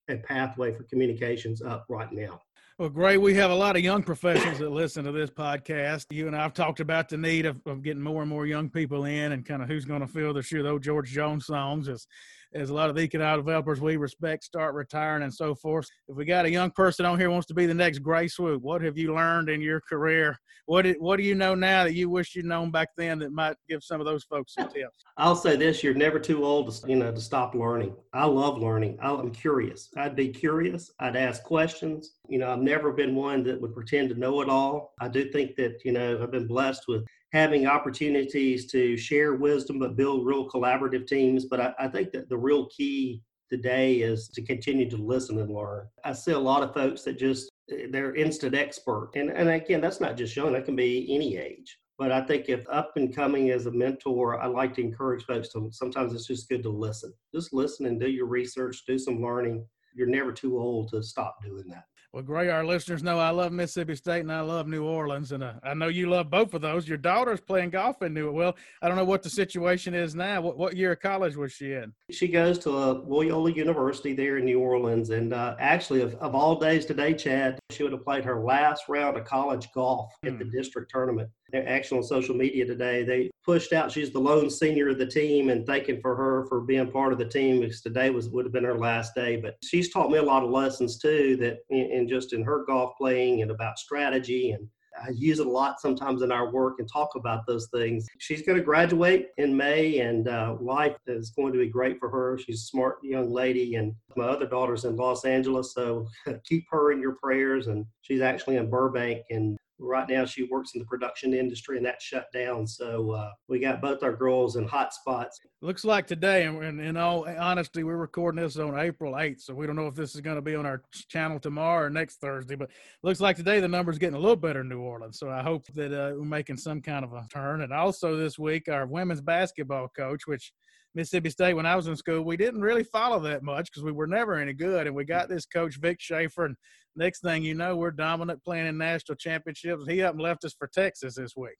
a 0.08 0.16
pathway 0.16 0.74
for 0.74 0.84
communications 0.84 1.60
up 1.60 1.84
right 1.88 2.10
now. 2.10 2.40
Well, 2.78 2.88
Gray, 2.88 3.16
we 3.16 3.34
have 3.34 3.50
a 3.50 3.54
lot 3.54 3.74
of 3.74 3.82
young 3.82 4.04
professionals 4.04 4.58
that 4.58 4.70
listen 4.70 5.04
to 5.04 5.12
this 5.12 5.30
podcast. 5.30 6.06
You 6.10 6.28
and 6.28 6.36
I 6.36 6.42
have 6.42 6.54
talked 6.54 6.78
about 6.78 7.08
the 7.08 7.18
need 7.18 7.44
of, 7.44 7.60
of 7.66 7.82
getting 7.82 8.02
more 8.02 8.22
and 8.22 8.30
more 8.30 8.46
young 8.46 8.70
people 8.70 9.04
in 9.04 9.32
and 9.32 9.44
kind 9.44 9.62
of 9.62 9.68
who's 9.68 9.84
going 9.84 10.00
to 10.00 10.06
fill 10.06 10.32
the 10.32 10.42
shoe. 10.42 10.62
Those 10.62 10.82
George 10.82 11.10
Jones 11.10 11.44
songs 11.46 11.88
as, 11.88 12.06
as 12.54 12.70
a 12.70 12.74
lot 12.74 12.88
of 12.88 12.96
the 12.96 13.02
economic 13.02 13.44
developers 13.44 13.80
we 13.80 13.96
respect 13.96 14.44
start 14.44 14.74
retiring 14.74 15.22
and 15.22 15.32
so 15.32 15.54
forth. 15.54 15.86
If 16.08 16.16
we 16.16 16.24
got 16.24 16.46
a 16.46 16.50
young 16.50 16.70
person 16.70 17.04
on 17.04 17.18
here 17.18 17.30
wants 17.30 17.46
to 17.48 17.54
be 17.54 17.66
the 17.66 17.74
next 17.74 17.98
Gray 17.98 18.26
Swoope, 18.26 18.60
what 18.60 18.82
have 18.82 18.96
you 18.96 19.14
learned 19.14 19.48
in 19.48 19.60
your 19.60 19.80
career? 19.80 20.38
What 20.66 20.82
did, 20.82 20.96
what 20.98 21.16
do 21.16 21.22
you 21.22 21.34
know 21.34 21.54
now 21.54 21.84
that 21.84 21.94
you 21.94 22.10
wish 22.10 22.34
you'd 22.34 22.44
known 22.44 22.70
back 22.70 22.90
then 22.96 23.18
that 23.20 23.32
might 23.32 23.56
give 23.68 23.82
some 23.82 24.00
of 24.00 24.06
those 24.06 24.24
folks 24.24 24.54
some 24.54 24.68
tips? 24.68 25.04
I'll 25.16 25.34
say 25.34 25.56
this: 25.56 25.82
you're 25.82 25.94
never 25.94 26.18
too 26.18 26.44
old 26.44 26.70
to 26.70 26.88
you 26.88 26.96
know 26.96 27.10
to 27.10 27.20
stop 27.20 27.54
learning. 27.54 27.96
I 28.12 28.26
love 28.26 28.58
learning. 28.58 28.98
I'm 29.00 29.30
curious. 29.30 29.88
I'd 29.96 30.14
be 30.14 30.28
curious. 30.28 30.90
I'd 31.00 31.16
ask 31.16 31.42
questions. 31.42 32.16
You 32.28 32.38
know, 32.38 32.52
I've 32.52 32.60
never 32.60 32.92
been 32.92 33.14
one 33.14 33.42
that 33.44 33.58
would 33.58 33.72
pretend 33.72 34.10
to 34.10 34.14
know 34.14 34.42
it 34.42 34.50
all. 34.50 34.94
I 35.00 35.08
do 35.08 35.30
think 35.30 35.56
that 35.56 35.80
you 35.86 35.92
know 35.92 36.22
I've 36.22 36.30
been 36.30 36.46
blessed 36.46 36.82
with 36.86 37.06
having 37.32 37.66
opportunities 37.66 38.70
to 38.72 38.96
share 38.96 39.34
wisdom, 39.34 39.78
but 39.78 39.96
build 39.96 40.26
real 40.26 40.48
collaborative 40.48 41.06
teams. 41.06 41.44
But 41.44 41.60
I, 41.60 41.74
I 41.78 41.88
think 41.88 42.12
that 42.12 42.28
the 42.28 42.38
real 42.38 42.66
key 42.66 43.22
today 43.50 43.96
is 43.96 44.28
to 44.28 44.42
continue 44.42 44.88
to 44.90 44.96
listen 44.96 45.38
and 45.38 45.50
learn. 45.50 45.86
I 46.04 46.12
see 46.12 46.32
a 46.32 46.38
lot 46.38 46.62
of 46.62 46.74
folks 46.74 47.02
that 47.02 47.18
just 47.18 47.50
they're 47.90 48.14
instant 48.14 48.54
expert. 48.54 49.10
And 49.14 49.30
and 49.30 49.48
again, 49.48 49.80
that's 49.80 50.00
not 50.00 50.16
just 50.16 50.36
young, 50.36 50.52
that 50.52 50.64
can 50.64 50.76
be 50.76 51.14
any 51.14 51.36
age. 51.36 51.78
But 51.98 52.12
I 52.12 52.20
think 52.20 52.48
if 52.48 52.64
up 52.70 52.92
and 52.96 53.14
coming 53.14 53.50
as 53.50 53.66
a 53.66 53.72
mentor, 53.72 54.40
I 54.40 54.46
like 54.46 54.72
to 54.74 54.82
encourage 54.82 55.24
folks 55.24 55.48
to 55.50 55.68
sometimes 55.72 56.14
it's 56.14 56.28
just 56.28 56.48
good 56.48 56.62
to 56.62 56.70
listen. 56.70 57.12
Just 57.34 57.52
listen 57.52 57.86
and 57.86 57.98
do 57.98 58.08
your 58.08 58.26
research, 58.26 58.84
do 58.86 58.98
some 58.98 59.20
learning. 59.20 59.66
You're 59.94 60.06
never 60.06 60.32
too 60.32 60.58
old 60.58 60.90
to 60.90 61.02
stop 61.02 61.38
doing 61.42 61.66
that. 61.68 61.84
Well, 62.14 62.22
Gray, 62.22 62.48
our 62.48 62.64
listeners 62.64 63.02
know 63.02 63.18
I 63.18 63.28
love 63.28 63.52
Mississippi 63.52 63.94
State 63.94 64.20
and 64.20 64.32
I 64.32 64.40
love 64.40 64.66
New 64.66 64.82
Orleans, 64.82 65.32
and 65.32 65.44
uh, 65.44 65.52
I 65.62 65.74
know 65.74 65.88
you 65.88 66.08
love 66.08 66.30
both 66.30 66.54
of 66.54 66.62
those. 66.62 66.88
Your 66.88 66.96
daughter's 66.96 67.40
playing 67.40 67.68
golf 67.68 68.00
in 68.00 68.14
New. 68.14 68.32
Well, 68.32 68.56
I 68.80 68.88
don't 68.88 68.96
know 68.96 69.04
what 69.04 69.22
the 69.22 69.28
situation 69.28 69.92
is 69.92 70.14
now. 70.14 70.40
What 70.40 70.56
what 70.56 70.74
year 70.74 70.92
of 70.92 71.00
college 71.00 71.36
was 71.36 71.52
she 71.52 71.72
in? 71.72 71.92
She 72.10 72.26
goes 72.26 72.58
to 72.60 72.70
uh, 72.70 73.02
Loyola 73.06 73.52
University 73.52 74.14
there 74.14 74.38
in 74.38 74.46
New 74.46 74.58
Orleans, 74.58 75.10
and 75.10 75.34
uh, 75.34 75.56
actually, 75.60 76.00
of, 76.00 76.14
of 76.14 76.34
all 76.34 76.58
days 76.58 76.86
today, 76.86 77.12
Chad, 77.12 77.58
she 77.68 77.82
would 77.82 77.92
have 77.92 78.04
played 78.04 78.24
her 78.24 78.40
last 78.40 78.84
round 78.88 79.18
of 79.18 79.26
college 79.26 79.68
golf 79.74 80.10
at 80.24 80.32
hmm. 80.32 80.38
the 80.38 80.46
district 80.46 80.90
tournament. 80.90 81.28
They're 81.50 81.82
on 81.92 82.02
social 82.02 82.34
media 82.34 82.66
today. 82.66 83.04
They 83.04 83.30
pushed 83.44 83.72
out. 83.72 83.90
She's 83.90 84.10
the 84.10 84.18
lone 84.18 84.50
senior 84.50 84.90
of 84.90 84.98
the 84.98 85.06
team, 85.06 85.48
and 85.48 85.66
thanking 85.66 86.00
for 86.00 86.14
her 86.14 86.46
for 86.46 86.60
being 86.60 86.90
part 86.90 87.12
of 87.12 87.18
the 87.18 87.24
team 87.24 87.60
because 87.60 87.80
today 87.80 88.10
was 88.10 88.28
would 88.28 88.44
have 88.44 88.52
been 88.52 88.64
her 88.64 88.78
last 88.78 89.14
day. 89.14 89.36
But 89.36 89.56
she's 89.62 89.90
taught 89.90 90.10
me 90.10 90.18
a 90.18 90.22
lot 90.22 90.42
of 90.42 90.50
lessons 90.50 90.98
too, 90.98 91.36
that 91.40 91.58
in, 91.70 91.90
in 91.90 92.08
just 92.08 92.32
in 92.32 92.42
her 92.42 92.64
golf 92.66 92.94
playing 92.98 93.42
and 93.42 93.50
about 93.50 93.78
strategy 93.78 94.50
and 94.50 94.68
I 95.02 95.10
use 95.10 95.38
it 95.38 95.46
a 95.46 95.50
lot 95.50 95.80
sometimes 95.80 96.22
in 96.22 96.32
our 96.32 96.50
work 96.50 96.76
and 96.78 96.88
talk 96.90 97.14
about 97.14 97.46
those 97.46 97.68
things. 97.72 98.06
She's 98.18 98.42
going 98.42 98.58
to 98.58 98.64
graduate 98.64 99.28
in 99.36 99.56
May, 99.56 100.00
and 100.00 100.28
uh, 100.28 100.56
life 100.60 100.96
is 101.06 101.30
going 101.30 101.52
to 101.52 101.58
be 101.58 101.68
great 101.68 101.98
for 101.98 102.08
her. 102.10 102.38
She's 102.38 102.62
a 102.62 102.66
smart 102.66 102.98
young 103.02 103.30
lady, 103.30 103.76
and 103.76 103.94
my 104.16 104.24
other 104.24 104.46
daughter's 104.46 104.84
in 104.84 104.96
Los 104.96 105.24
Angeles, 105.24 105.74
so 105.74 106.06
keep 106.44 106.64
her 106.70 106.92
in 106.92 107.00
your 107.00 107.16
prayers. 107.22 107.68
And 107.68 107.84
she's 108.02 108.20
actually 108.20 108.56
in 108.56 108.70
Burbank, 108.70 109.22
and 109.30 109.58
right 109.78 110.08
now 110.08 110.24
she 110.24 110.44
works 110.44 110.72
in 110.74 110.80
the 110.80 110.86
production 110.86 111.34
industry 111.34 111.76
and 111.76 111.86
that's 111.86 112.04
shut 112.04 112.26
down. 112.32 112.66
So 112.66 113.12
uh, 113.12 113.30
we 113.48 113.58
got 113.58 113.80
both 113.80 114.02
our 114.02 114.14
girls 114.14 114.56
in 114.56 114.66
hot 114.66 114.92
spots. 114.92 115.40
Looks 115.60 115.84
like 115.84 116.06
today 116.06 116.44
and 116.44 116.80
in 116.80 116.96
all 116.96 117.28
honesty 117.38 117.82
we're 117.82 117.96
recording 117.96 118.40
this 118.40 118.56
on 118.58 118.78
april 118.78 119.14
8th 119.14 119.40
so 119.40 119.54
we 119.54 119.66
don't 119.66 119.74
know 119.74 119.88
if 119.88 119.96
this 119.96 120.14
is 120.14 120.20
going 120.20 120.36
to 120.36 120.42
be 120.42 120.54
on 120.54 120.66
our 120.66 120.82
channel 121.08 121.40
tomorrow 121.40 121.86
or 121.86 121.90
next 121.90 122.20
thursday 122.20 122.54
but 122.54 122.70
looks 123.02 123.20
like 123.20 123.36
today 123.36 123.58
the 123.58 123.66
numbers 123.66 123.98
getting 123.98 124.14
a 124.14 124.20
little 124.20 124.36
better 124.36 124.60
in 124.60 124.68
new 124.68 124.80
orleans 124.80 125.18
so 125.18 125.28
i 125.28 125.42
hope 125.42 125.66
that 125.74 125.92
uh, 125.92 126.14
we're 126.14 126.24
making 126.24 126.56
some 126.56 126.80
kind 126.80 127.04
of 127.04 127.12
a 127.12 127.26
turn. 127.32 127.62
And 127.62 127.72
also 127.72 128.16
this 128.16 128.38
week 128.38 128.68
our 128.68 128.86
women's 128.86 129.20
basketball 129.20 129.88
coach 129.96 130.26
which 130.26 130.52
Mississippi 130.98 131.30
State 131.30 131.54
when 131.54 131.64
I 131.64 131.76
was 131.76 131.86
in 131.86 131.94
school, 131.94 132.22
we 132.22 132.36
didn't 132.36 132.60
really 132.60 132.82
follow 132.82 133.20
that 133.20 133.44
much 133.44 133.70
because 133.70 133.84
we 133.84 133.92
were 133.92 134.08
never 134.08 134.34
any 134.34 134.52
good. 134.52 134.88
And 134.88 134.96
we 134.96 135.04
got 135.04 135.28
this 135.28 135.46
coach 135.46 135.76
Vic 135.76 136.00
Schaefer, 136.00 136.44
and 136.44 136.56
next 136.96 137.20
thing 137.20 137.44
you 137.44 137.54
know, 137.54 137.76
we're 137.76 137.92
dominant 137.92 138.42
playing 138.42 138.66
in 138.66 138.76
national 138.76 139.14
championships. 139.14 139.84
He 139.86 140.02
up 140.02 140.14
and 140.14 140.20
left 140.20 140.44
us 140.44 140.56
for 140.58 140.66
Texas 140.66 141.14
this 141.14 141.36
week. 141.36 141.54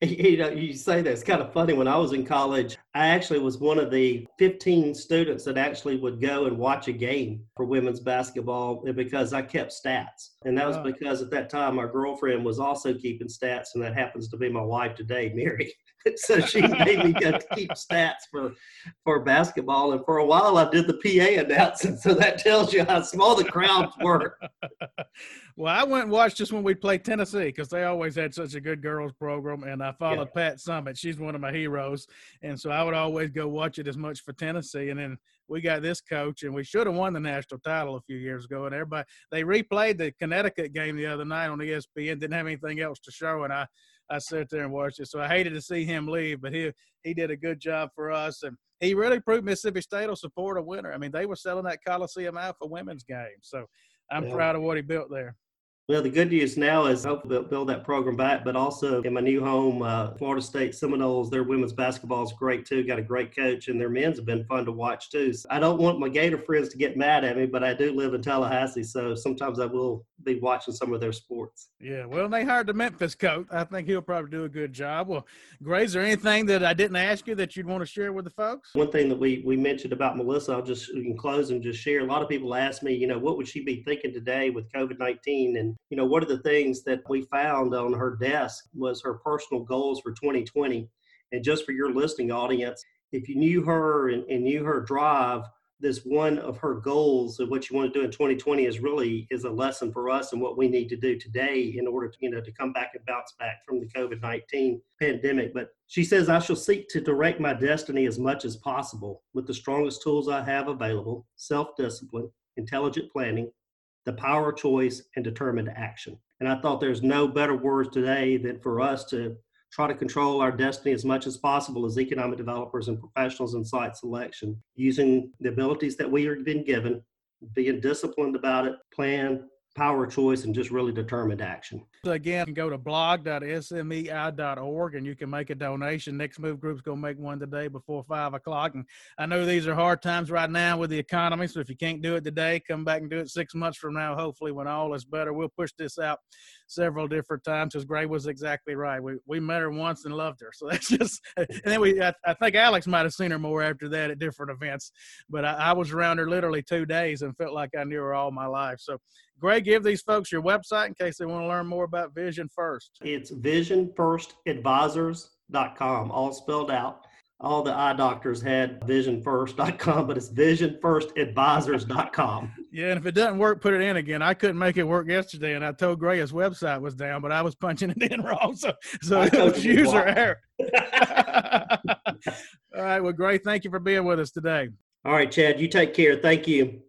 You 0.00 0.36
know, 0.36 0.48
you 0.50 0.74
say 0.74 1.02
that 1.02 1.10
it's 1.10 1.24
kind 1.24 1.42
of 1.42 1.52
funny. 1.52 1.72
When 1.72 1.88
I 1.88 1.96
was 1.96 2.12
in 2.12 2.24
college, 2.24 2.76
I 2.94 3.08
actually 3.08 3.40
was 3.40 3.58
one 3.58 3.78
of 3.78 3.90
the 3.90 4.26
15 4.38 4.94
students 4.94 5.44
that 5.44 5.58
actually 5.58 5.96
would 5.96 6.20
go 6.20 6.46
and 6.46 6.56
watch 6.56 6.86
a 6.86 6.92
game 6.92 7.44
for 7.56 7.64
women's 7.64 8.00
basketball 8.00 8.84
because 8.94 9.32
I 9.32 9.42
kept 9.42 9.72
stats. 9.72 10.30
And 10.44 10.56
that 10.56 10.68
was 10.68 10.78
because 10.78 11.20
at 11.20 11.30
that 11.30 11.50
time, 11.50 11.76
my 11.76 11.86
girlfriend 11.86 12.44
was 12.44 12.60
also 12.60 12.94
keeping 12.94 13.28
stats, 13.28 13.74
and 13.74 13.82
that 13.82 13.94
happens 13.94 14.28
to 14.28 14.36
be 14.36 14.48
my 14.48 14.62
wife 14.62 14.94
today, 14.94 15.32
Mary. 15.34 15.74
so 16.16 16.40
she 16.40 16.60
made 16.60 17.04
me 17.04 17.12
go 17.12 17.38
keep 17.54 17.70
stats 17.70 18.26
for 18.30 18.52
for 19.04 19.20
basketball. 19.20 19.92
And 19.92 20.04
for 20.04 20.18
a 20.18 20.26
while, 20.26 20.58
I 20.58 20.70
did 20.70 20.86
the 20.86 20.94
PA 20.94 21.40
announcing. 21.42 21.96
So 21.96 22.14
that 22.14 22.38
tells 22.38 22.72
you 22.72 22.84
how 22.84 23.02
small 23.02 23.34
the 23.34 23.44
crowds 23.44 23.92
were. 24.00 24.38
Well, 25.58 25.74
I 25.74 25.82
went 25.82 26.04
and 26.04 26.12
watched 26.12 26.38
this 26.38 26.52
when 26.52 26.62
we 26.62 26.76
played 26.76 27.04
Tennessee 27.04 27.46
because 27.46 27.68
they 27.68 27.82
always 27.82 28.14
had 28.14 28.32
such 28.32 28.54
a 28.54 28.60
good 28.60 28.80
girls 28.80 29.10
program. 29.18 29.64
And 29.64 29.82
I 29.82 29.90
followed 29.90 30.28
yeah. 30.36 30.52
Pat 30.52 30.58
Summitt. 30.58 30.96
She's 30.96 31.18
one 31.18 31.34
of 31.34 31.40
my 31.40 31.50
heroes. 31.50 32.06
And 32.42 32.58
so 32.58 32.70
I 32.70 32.84
would 32.84 32.94
always 32.94 33.30
go 33.30 33.48
watch 33.48 33.80
it 33.80 33.88
as 33.88 33.96
much 33.96 34.20
for 34.20 34.32
Tennessee. 34.32 34.90
And 34.90 35.00
then 35.00 35.18
we 35.48 35.60
got 35.60 35.82
this 35.82 36.00
coach, 36.00 36.44
and 36.44 36.54
we 36.54 36.62
should 36.62 36.86
have 36.86 36.94
won 36.94 37.12
the 37.12 37.18
national 37.18 37.58
title 37.58 37.96
a 37.96 38.00
few 38.02 38.18
years 38.18 38.44
ago. 38.44 38.66
And 38.66 38.74
everybody, 38.74 39.04
they 39.32 39.42
replayed 39.42 39.98
the 39.98 40.12
Connecticut 40.12 40.72
game 40.72 40.96
the 40.96 41.06
other 41.06 41.24
night 41.24 41.48
on 41.48 41.58
ESPN. 41.58 42.20
Didn't 42.20 42.34
have 42.34 42.46
anything 42.46 42.78
else 42.78 43.00
to 43.00 43.10
show, 43.10 43.42
and 43.42 43.52
I 43.52 43.66
I 44.10 44.18
sat 44.18 44.48
there 44.50 44.62
and 44.62 44.72
watched 44.72 45.00
it. 45.00 45.08
So 45.08 45.20
I 45.20 45.26
hated 45.26 45.54
to 45.54 45.60
see 45.60 45.84
him 45.84 46.06
leave, 46.06 46.40
but 46.40 46.54
he 46.54 46.70
he 47.02 47.14
did 47.14 47.32
a 47.32 47.36
good 47.36 47.58
job 47.58 47.90
for 47.96 48.12
us, 48.12 48.44
and 48.44 48.56
he 48.78 48.94
really 48.94 49.18
proved 49.18 49.44
Mississippi 49.44 49.80
State 49.80 50.08
will 50.08 50.14
support 50.14 50.56
a 50.56 50.62
winner. 50.62 50.92
I 50.92 50.98
mean, 50.98 51.10
they 51.10 51.26
were 51.26 51.34
selling 51.34 51.64
that 51.64 51.80
Coliseum 51.84 52.38
out 52.38 52.56
for 52.58 52.68
women's 52.68 53.02
games, 53.02 53.42
so 53.42 53.66
I'm 54.12 54.26
yeah. 54.26 54.34
proud 54.34 54.54
of 54.54 54.62
what 54.62 54.76
he 54.76 54.82
built 54.82 55.10
there. 55.10 55.34
Well, 55.88 56.02
the 56.02 56.10
good 56.10 56.28
news 56.28 56.58
now 56.58 56.84
is 56.84 57.04
hopefully 57.04 57.34
they'll 57.34 57.48
build 57.48 57.70
that 57.70 57.82
program 57.82 58.14
back, 58.14 58.44
but 58.44 58.54
also 58.54 59.00
in 59.00 59.14
my 59.14 59.22
new 59.22 59.42
home, 59.42 59.80
uh, 59.80 60.10
Florida 60.18 60.42
State 60.42 60.74
Seminoles, 60.74 61.30
their 61.30 61.44
women's 61.44 61.72
basketball 61.72 62.24
is 62.24 62.32
great 62.34 62.66
too. 62.66 62.84
Got 62.84 62.98
a 62.98 63.02
great 63.02 63.34
coach, 63.34 63.68
and 63.68 63.80
their 63.80 63.88
men's 63.88 64.18
have 64.18 64.26
been 64.26 64.44
fun 64.44 64.66
to 64.66 64.72
watch 64.72 65.08
too. 65.08 65.32
So 65.32 65.48
I 65.50 65.58
don't 65.58 65.80
want 65.80 65.98
my 65.98 66.10
Gator 66.10 66.36
friends 66.36 66.68
to 66.68 66.76
get 66.76 66.98
mad 66.98 67.24
at 67.24 67.38
me, 67.38 67.46
but 67.46 67.64
I 67.64 67.72
do 67.72 67.94
live 67.94 68.12
in 68.12 68.20
Tallahassee, 68.20 68.82
so 68.82 69.14
sometimes 69.14 69.60
I 69.60 69.64
will 69.64 70.04
be 70.24 70.38
watching 70.38 70.74
some 70.74 70.92
of 70.92 71.00
their 71.00 71.12
sports. 71.12 71.70
Yeah, 71.80 72.04
well, 72.04 72.28
they 72.28 72.44
hired 72.44 72.66
the 72.66 72.74
Memphis 72.74 73.14
coach. 73.14 73.46
I 73.50 73.64
think 73.64 73.88
he'll 73.88 74.02
probably 74.02 74.30
do 74.30 74.44
a 74.44 74.48
good 74.48 74.74
job. 74.74 75.08
Well, 75.08 75.26
Gray, 75.62 75.84
is 75.84 75.94
there 75.94 76.02
anything 76.02 76.44
that 76.46 76.62
I 76.62 76.74
didn't 76.74 76.96
ask 76.96 77.26
you 77.26 77.34
that 77.36 77.56
you'd 77.56 77.64
want 77.64 77.80
to 77.80 77.86
share 77.86 78.12
with 78.12 78.26
the 78.26 78.30
folks? 78.30 78.74
One 78.74 78.90
thing 78.90 79.08
that 79.08 79.18
we 79.18 79.42
we 79.46 79.56
mentioned 79.56 79.94
about 79.94 80.18
Melissa, 80.18 80.52
I'll 80.52 80.60
just 80.60 80.90
in 80.90 81.16
close 81.16 81.48
and 81.48 81.62
just 81.62 81.80
share. 81.80 82.00
A 82.00 82.04
lot 82.04 82.20
of 82.20 82.28
people 82.28 82.54
ask 82.54 82.82
me, 82.82 82.92
you 82.92 83.06
know, 83.06 83.18
what 83.18 83.38
would 83.38 83.48
she 83.48 83.64
be 83.64 83.82
thinking 83.84 84.12
today 84.12 84.50
with 84.50 84.70
COVID 84.72 84.98
nineteen, 84.98 85.56
and 85.56 85.77
you 85.90 85.96
know, 85.96 86.04
one 86.04 86.22
of 86.22 86.28
the 86.28 86.38
things 86.38 86.82
that 86.84 87.00
we 87.08 87.22
found 87.22 87.74
on 87.74 87.92
her 87.92 88.16
desk 88.16 88.64
was 88.74 89.02
her 89.02 89.14
personal 89.14 89.64
goals 89.64 90.00
for 90.00 90.12
2020. 90.12 90.88
And 91.32 91.44
just 91.44 91.64
for 91.64 91.72
your 91.72 91.92
listening 91.92 92.30
audience, 92.30 92.84
if 93.12 93.28
you 93.28 93.36
knew 93.36 93.62
her 93.62 94.10
and, 94.10 94.24
and 94.24 94.44
knew 94.44 94.64
her 94.64 94.80
drive, 94.80 95.44
this 95.80 96.00
one 96.04 96.38
of 96.40 96.58
her 96.58 96.74
goals 96.74 97.38
of 97.38 97.50
what 97.50 97.68
you 97.68 97.76
want 97.76 97.92
to 97.92 97.98
do 97.98 98.04
in 98.04 98.10
2020 98.10 98.66
is 98.66 98.80
really 98.80 99.26
is 99.30 99.44
a 99.44 99.50
lesson 99.50 99.92
for 99.92 100.10
us 100.10 100.32
and 100.32 100.42
what 100.42 100.58
we 100.58 100.68
need 100.68 100.88
to 100.88 100.96
do 100.96 101.16
today 101.18 101.74
in 101.76 101.86
order 101.86 102.08
to 102.08 102.16
you 102.20 102.30
know 102.30 102.40
to 102.40 102.52
come 102.52 102.72
back 102.72 102.92
and 102.94 103.04
bounce 103.06 103.34
back 103.38 103.64
from 103.64 103.78
the 103.78 103.86
covid-19 103.86 104.80
pandemic 105.00 105.54
but 105.54 105.68
she 105.86 106.02
says 106.02 106.28
i 106.28 106.38
shall 106.38 106.56
seek 106.56 106.88
to 106.88 107.00
direct 107.00 107.40
my 107.40 107.54
destiny 107.54 108.06
as 108.06 108.18
much 108.18 108.44
as 108.44 108.56
possible 108.56 109.22
with 109.34 109.46
the 109.46 109.54
strongest 109.54 110.02
tools 110.02 110.28
i 110.28 110.42
have 110.42 110.68
available 110.68 111.26
self-discipline 111.36 112.28
intelligent 112.56 113.10
planning 113.12 113.50
the 114.04 114.12
power 114.12 114.50
of 114.50 114.56
choice, 114.56 115.02
and 115.16 115.24
determined 115.24 115.70
action. 115.74 116.18
And 116.40 116.48
I 116.48 116.60
thought 116.60 116.80
there's 116.80 117.02
no 117.02 117.28
better 117.28 117.56
words 117.56 117.90
today 117.90 118.36
than 118.36 118.60
for 118.60 118.80
us 118.80 119.04
to 119.06 119.36
try 119.72 119.86
to 119.86 119.94
control 119.94 120.40
our 120.40 120.52
destiny 120.52 120.92
as 120.92 121.04
much 121.04 121.26
as 121.26 121.36
possible 121.36 121.84
as 121.84 121.98
economic 121.98 122.38
developers 122.38 122.88
and 122.88 122.98
professionals 122.98 123.54
in 123.54 123.64
site 123.64 123.96
selection, 123.96 124.60
using 124.74 125.30
the 125.40 125.50
abilities 125.50 125.96
that 125.96 126.10
we 126.10 126.24
have 126.24 126.44
been 126.44 126.64
given, 126.64 127.02
being 127.54 127.80
disciplined 127.80 128.34
about 128.34 128.66
it, 128.66 128.76
plan, 128.94 129.48
power 129.78 130.04
of 130.04 130.12
choice 130.12 130.44
and 130.44 130.52
just 130.52 130.72
really 130.72 130.92
determined 130.92 131.40
action. 131.40 131.80
So 132.04 132.10
again, 132.10 132.52
go 132.52 132.68
to 132.68 132.76
blog.smei.org 132.76 134.94
and 134.96 135.06
you 135.06 135.14
can 135.14 135.30
make 135.30 135.50
a 135.50 135.54
donation. 135.54 136.16
Next 136.16 136.40
Move 136.40 136.58
Group's 136.58 136.82
going 136.82 136.98
to 136.98 137.02
make 137.02 137.16
one 137.16 137.38
today 137.38 137.68
before 137.68 138.02
five 138.02 138.34
o'clock. 138.34 138.74
And 138.74 138.84
I 139.18 139.26
know 139.26 139.46
these 139.46 139.68
are 139.68 139.76
hard 139.76 140.02
times 140.02 140.32
right 140.32 140.50
now 140.50 140.78
with 140.78 140.90
the 140.90 140.98
economy. 140.98 141.46
So 141.46 141.60
if 141.60 141.70
you 141.70 141.76
can't 141.76 142.02
do 142.02 142.16
it 142.16 142.24
today, 142.24 142.60
come 142.66 142.84
back 142.84 143.02
and 143.02 143.10
do 143.10 143.18
it 143.18 143.30
six 143.30 143.54
months 143.54 143.78
from 143.78 143.94
now. 143.94 144.16
Hopefully, 144.16 144.50
when 144.50 144.66
all 144.66 144.92
is 144.94 145.04
better, 145.04 145.32
we'll 145.32 145.48
push 145.48 145.70
this 145.78 146.00
out 146.00 146.18
several 146.66 147.06
different 147.06 147.44
times 147.44 147.72
because 147.72 147.84
Gray 147.84 148.06
was 148.06 148.26
exactly 148.26 148.74
right. 148.74 149.00
We 149.00 149.18
we 149.26 149.38
met 149.38 149.60
her 149.60 149.70
once 149.70 150.04
and 150.04 150.14
loved 150.14 150.40
her. 150.40 150.50
So 150.58 150.66
that's 150.68 150.88
just, 150.88 151.20
and 151.36 151.46
then 151.64 151.80
we, 151.80 152.02
I, 152.02 152.12
I 152.26 152.34
think 152.34 152.56
Alex 152.56 152.88
might 152.88 153.04
have 153.04 153.12
seen 153.12 153.30
her 153.30 153.38
more 153.38 153.62
after 153.62 153.88
that 153.90 154.10
at 154.10 154.18
different 154.18 154.50
events. 154.50 154.90
But 155.30 155.44
I, 155.44 155.52
I 155.52 155.72
was 155.72 155.92
around 155.92 156.18
her 156.18 156.28
literally 156.28 156.64
two 156.64 156.84
days 156.84 157.22
and 157.22 157.36
felt 157.36 157.54
like 157.54 157.70
I 157.78 157.84
knew 157.84 158.00
her 158.00 158.12
all 158.12 158.32
my 158.32 158.46
life. 158.46 158.80
So 158.80 158.98
Greg, 159.38 159.64
give 159.64 159.82
these 159.82 160.00
folks 160.02 160.30
your 160.32 160.42
website 160.42 160.88
in 160.88 160.94
case 160.94 161.16
they 161.18 161.26
want 161.26 161.44
to 161.44 161.48
learn 161.48 161.66
more 161.66 161.84
about 161.84 162.14
Vision 162.14 162.48
First. 162.54 162.92
It's 163.02 163.30
visionfirstadvisors.com, 163.30 166.10
all 166.10 166.32
spelled 166.32 166.70
out. 166.70 167.04
All 167.40 167.62
the 167.62 167.72
eye 167.72 167.92
doctors 167.92 168.42
had 168.42 168.80
visionfirst.com, 168.80 170.08
but 170.08 170.16
it's 170.16 170.28
visionfirstadvisors.com. 170.30 172.52
Yeah, 172.70 172.90
and 172.90 173.00
if 173.00 173.06
it 173.06 173.12
doesn't 173.12 173.38
work, 173.38 173.62
put 173.62 173.72
it 173.72 173.80
in 173.80 173.96
again. 173.96 174.20
I 174.20 174.34
couldn't 174.34 174.58
make 174.58 174.76
it 174.76 174.82
work 174.82 175.08
yesterday, 175.08 175.54
and 175.54 175.64
I 175.64 175.72
told 175.72 175.98
Gray 175.98 176.18
his 176.18 176.32
website 176.32 176.82
was 176.82 176.94
down, 176.94 177.22
but 177.22 177.32
I 177.32 177.40
was 177.40 177.54
punching 177.54 177.94
it 177.96 178.02
in 178.12 178.20
wrong, 178.20 178.56
so 178.56 178.74
so 179.00 179.22
it 179.22 179.32
was 179.32 179.64
user 179.64 180.04
error. 180.04 180.38
All 182.76 182.82
right, 182.82 183.00
well, 183.00 183.14
Gray, 183.14 183.38
thank 183.38 183.64
you 183.64 183.70
for 183.70 183.80
being 183.80 184.04
with 184.04 184.20
us 184.20 184.30
today. 184.30 184.68
All 185.06 185.12
right, 185.12 185.32
Chad, 185.32 185.58
you 185.58 185.66
take 185.66 185.94
care. 185.94 186.16
Thank 186.16 186.46
you. 186.46 186.82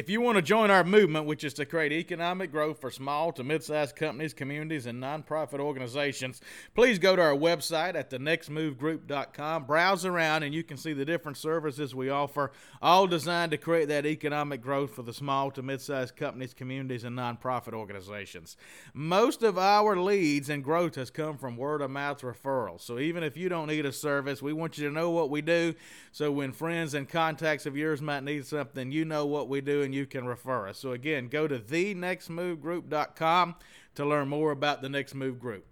If 0.00 0.08
you 0.08 0.22
want 0.22 0.36
to 0.36 0.42
join 0.42 0.70
our 0.70 0.82
movement, 0.82 1.26
which 1.26 1.44
is 1.44 1.52
to 1.52 1.66
create 1.66 1.92
economic 1.92 2.50
growth 2.50 2.80
for 2.80 2.90
small 2.90 3.32
to 3.32 3.44
mid 3.44 3.62
sized 3.62 3.96
companies, 3.96 4.32
communities, 4.32 4.86
and 4.86 4.98
nonprofit 4.98 5.60
organizations, 5.60 6.40
please 6.74 6.98
go 6.98 7.14
to 7.14 7.20
our 7.20 7.34
website 7.34 7.94
at 7.96 8.08
thenextmovegroup.com. 8.08 9.66
Browse 9.66 10.06
around 10.06 10.42
and 10.42 10.54
you 10.54 10.64
can 10.64 10.78
see 10.78 10.94
the 10.94 11.04
different 11.04 11.36
services 11.36 11.94
we 11.94 12.08
offer, 12.08 12.50
all 12.80 13.06
designed 13.06 13.50
to 13.50 13.58
create 13.58 13.88
that 13.88 14.06
economic 14.06 14.62
growth 14.62 14.94
for 14.94 15.02
the 15.02 15.12
small 15.12 15.50
to 15.50 15.60
mid 15.60 15.82
sized 15.82 16.16
companies, 16.16 16.54
communities, 16.54 17.04
and 17.04 17.18
nonprofit 17.18 17.74
organizations. 17.74 18.56
Most 18.94 19.42
of 19.42 19.58
our 19.58 19.98
leads 19.98 20.48
and 20.48 20.64
growth 20.64 20.94
has 20.94 21.10
come 21.10 21.36
from 21.36 21.58
word 21.58 21.82
of 21.82 21.90
mouth 21.90 22.22
referrals. 22.22 22.80
So 22.80 22.98
even 22.98 23.22
if 23.22 23.36
you 23.36 23.50
don't 23.50 23.66
need 23.66 23.84
a 23.84 23.92
service, 23.92 24.40
we 24.40 24.54
want 24.54 24.78
you 24.78 24.88
to 24.88 24.94
know 24.94 25.10
what 25.10 25.28
we 25.28 25.42
do. 25.42 25.74
So 26.10 26.32
when 26.32 26.52
friends 26.52 26.94
and 26.94 27.06
contacts 27.06 27.66
of 27.66 27.76
yours 27.76 28.00
might 28.00 28.24
need 28.24 28.46
something, 28.46 28.90
you 28.90 29.04
know 29.04 29.26
what 29.26 29.50
we 29.50 29.60
do 29.60 29.89
you 29.92 30.06
can 30.06 30.26
refer 30.26 30.68
us. 30.68 30.78
So 30.78 30.92
again, 30.92 31.28
go 31.28 31.46
to 31.48 31.58
thenextmovegroup.com 31.58 33.56
to 33.94 34.04
learn 34.04 34.28
more 34.28 34.52
about 34.52 34.82
the 34.82 34.88
Next 34.88 35.14
Move 35.14 35.38
Group. 35.38 35.69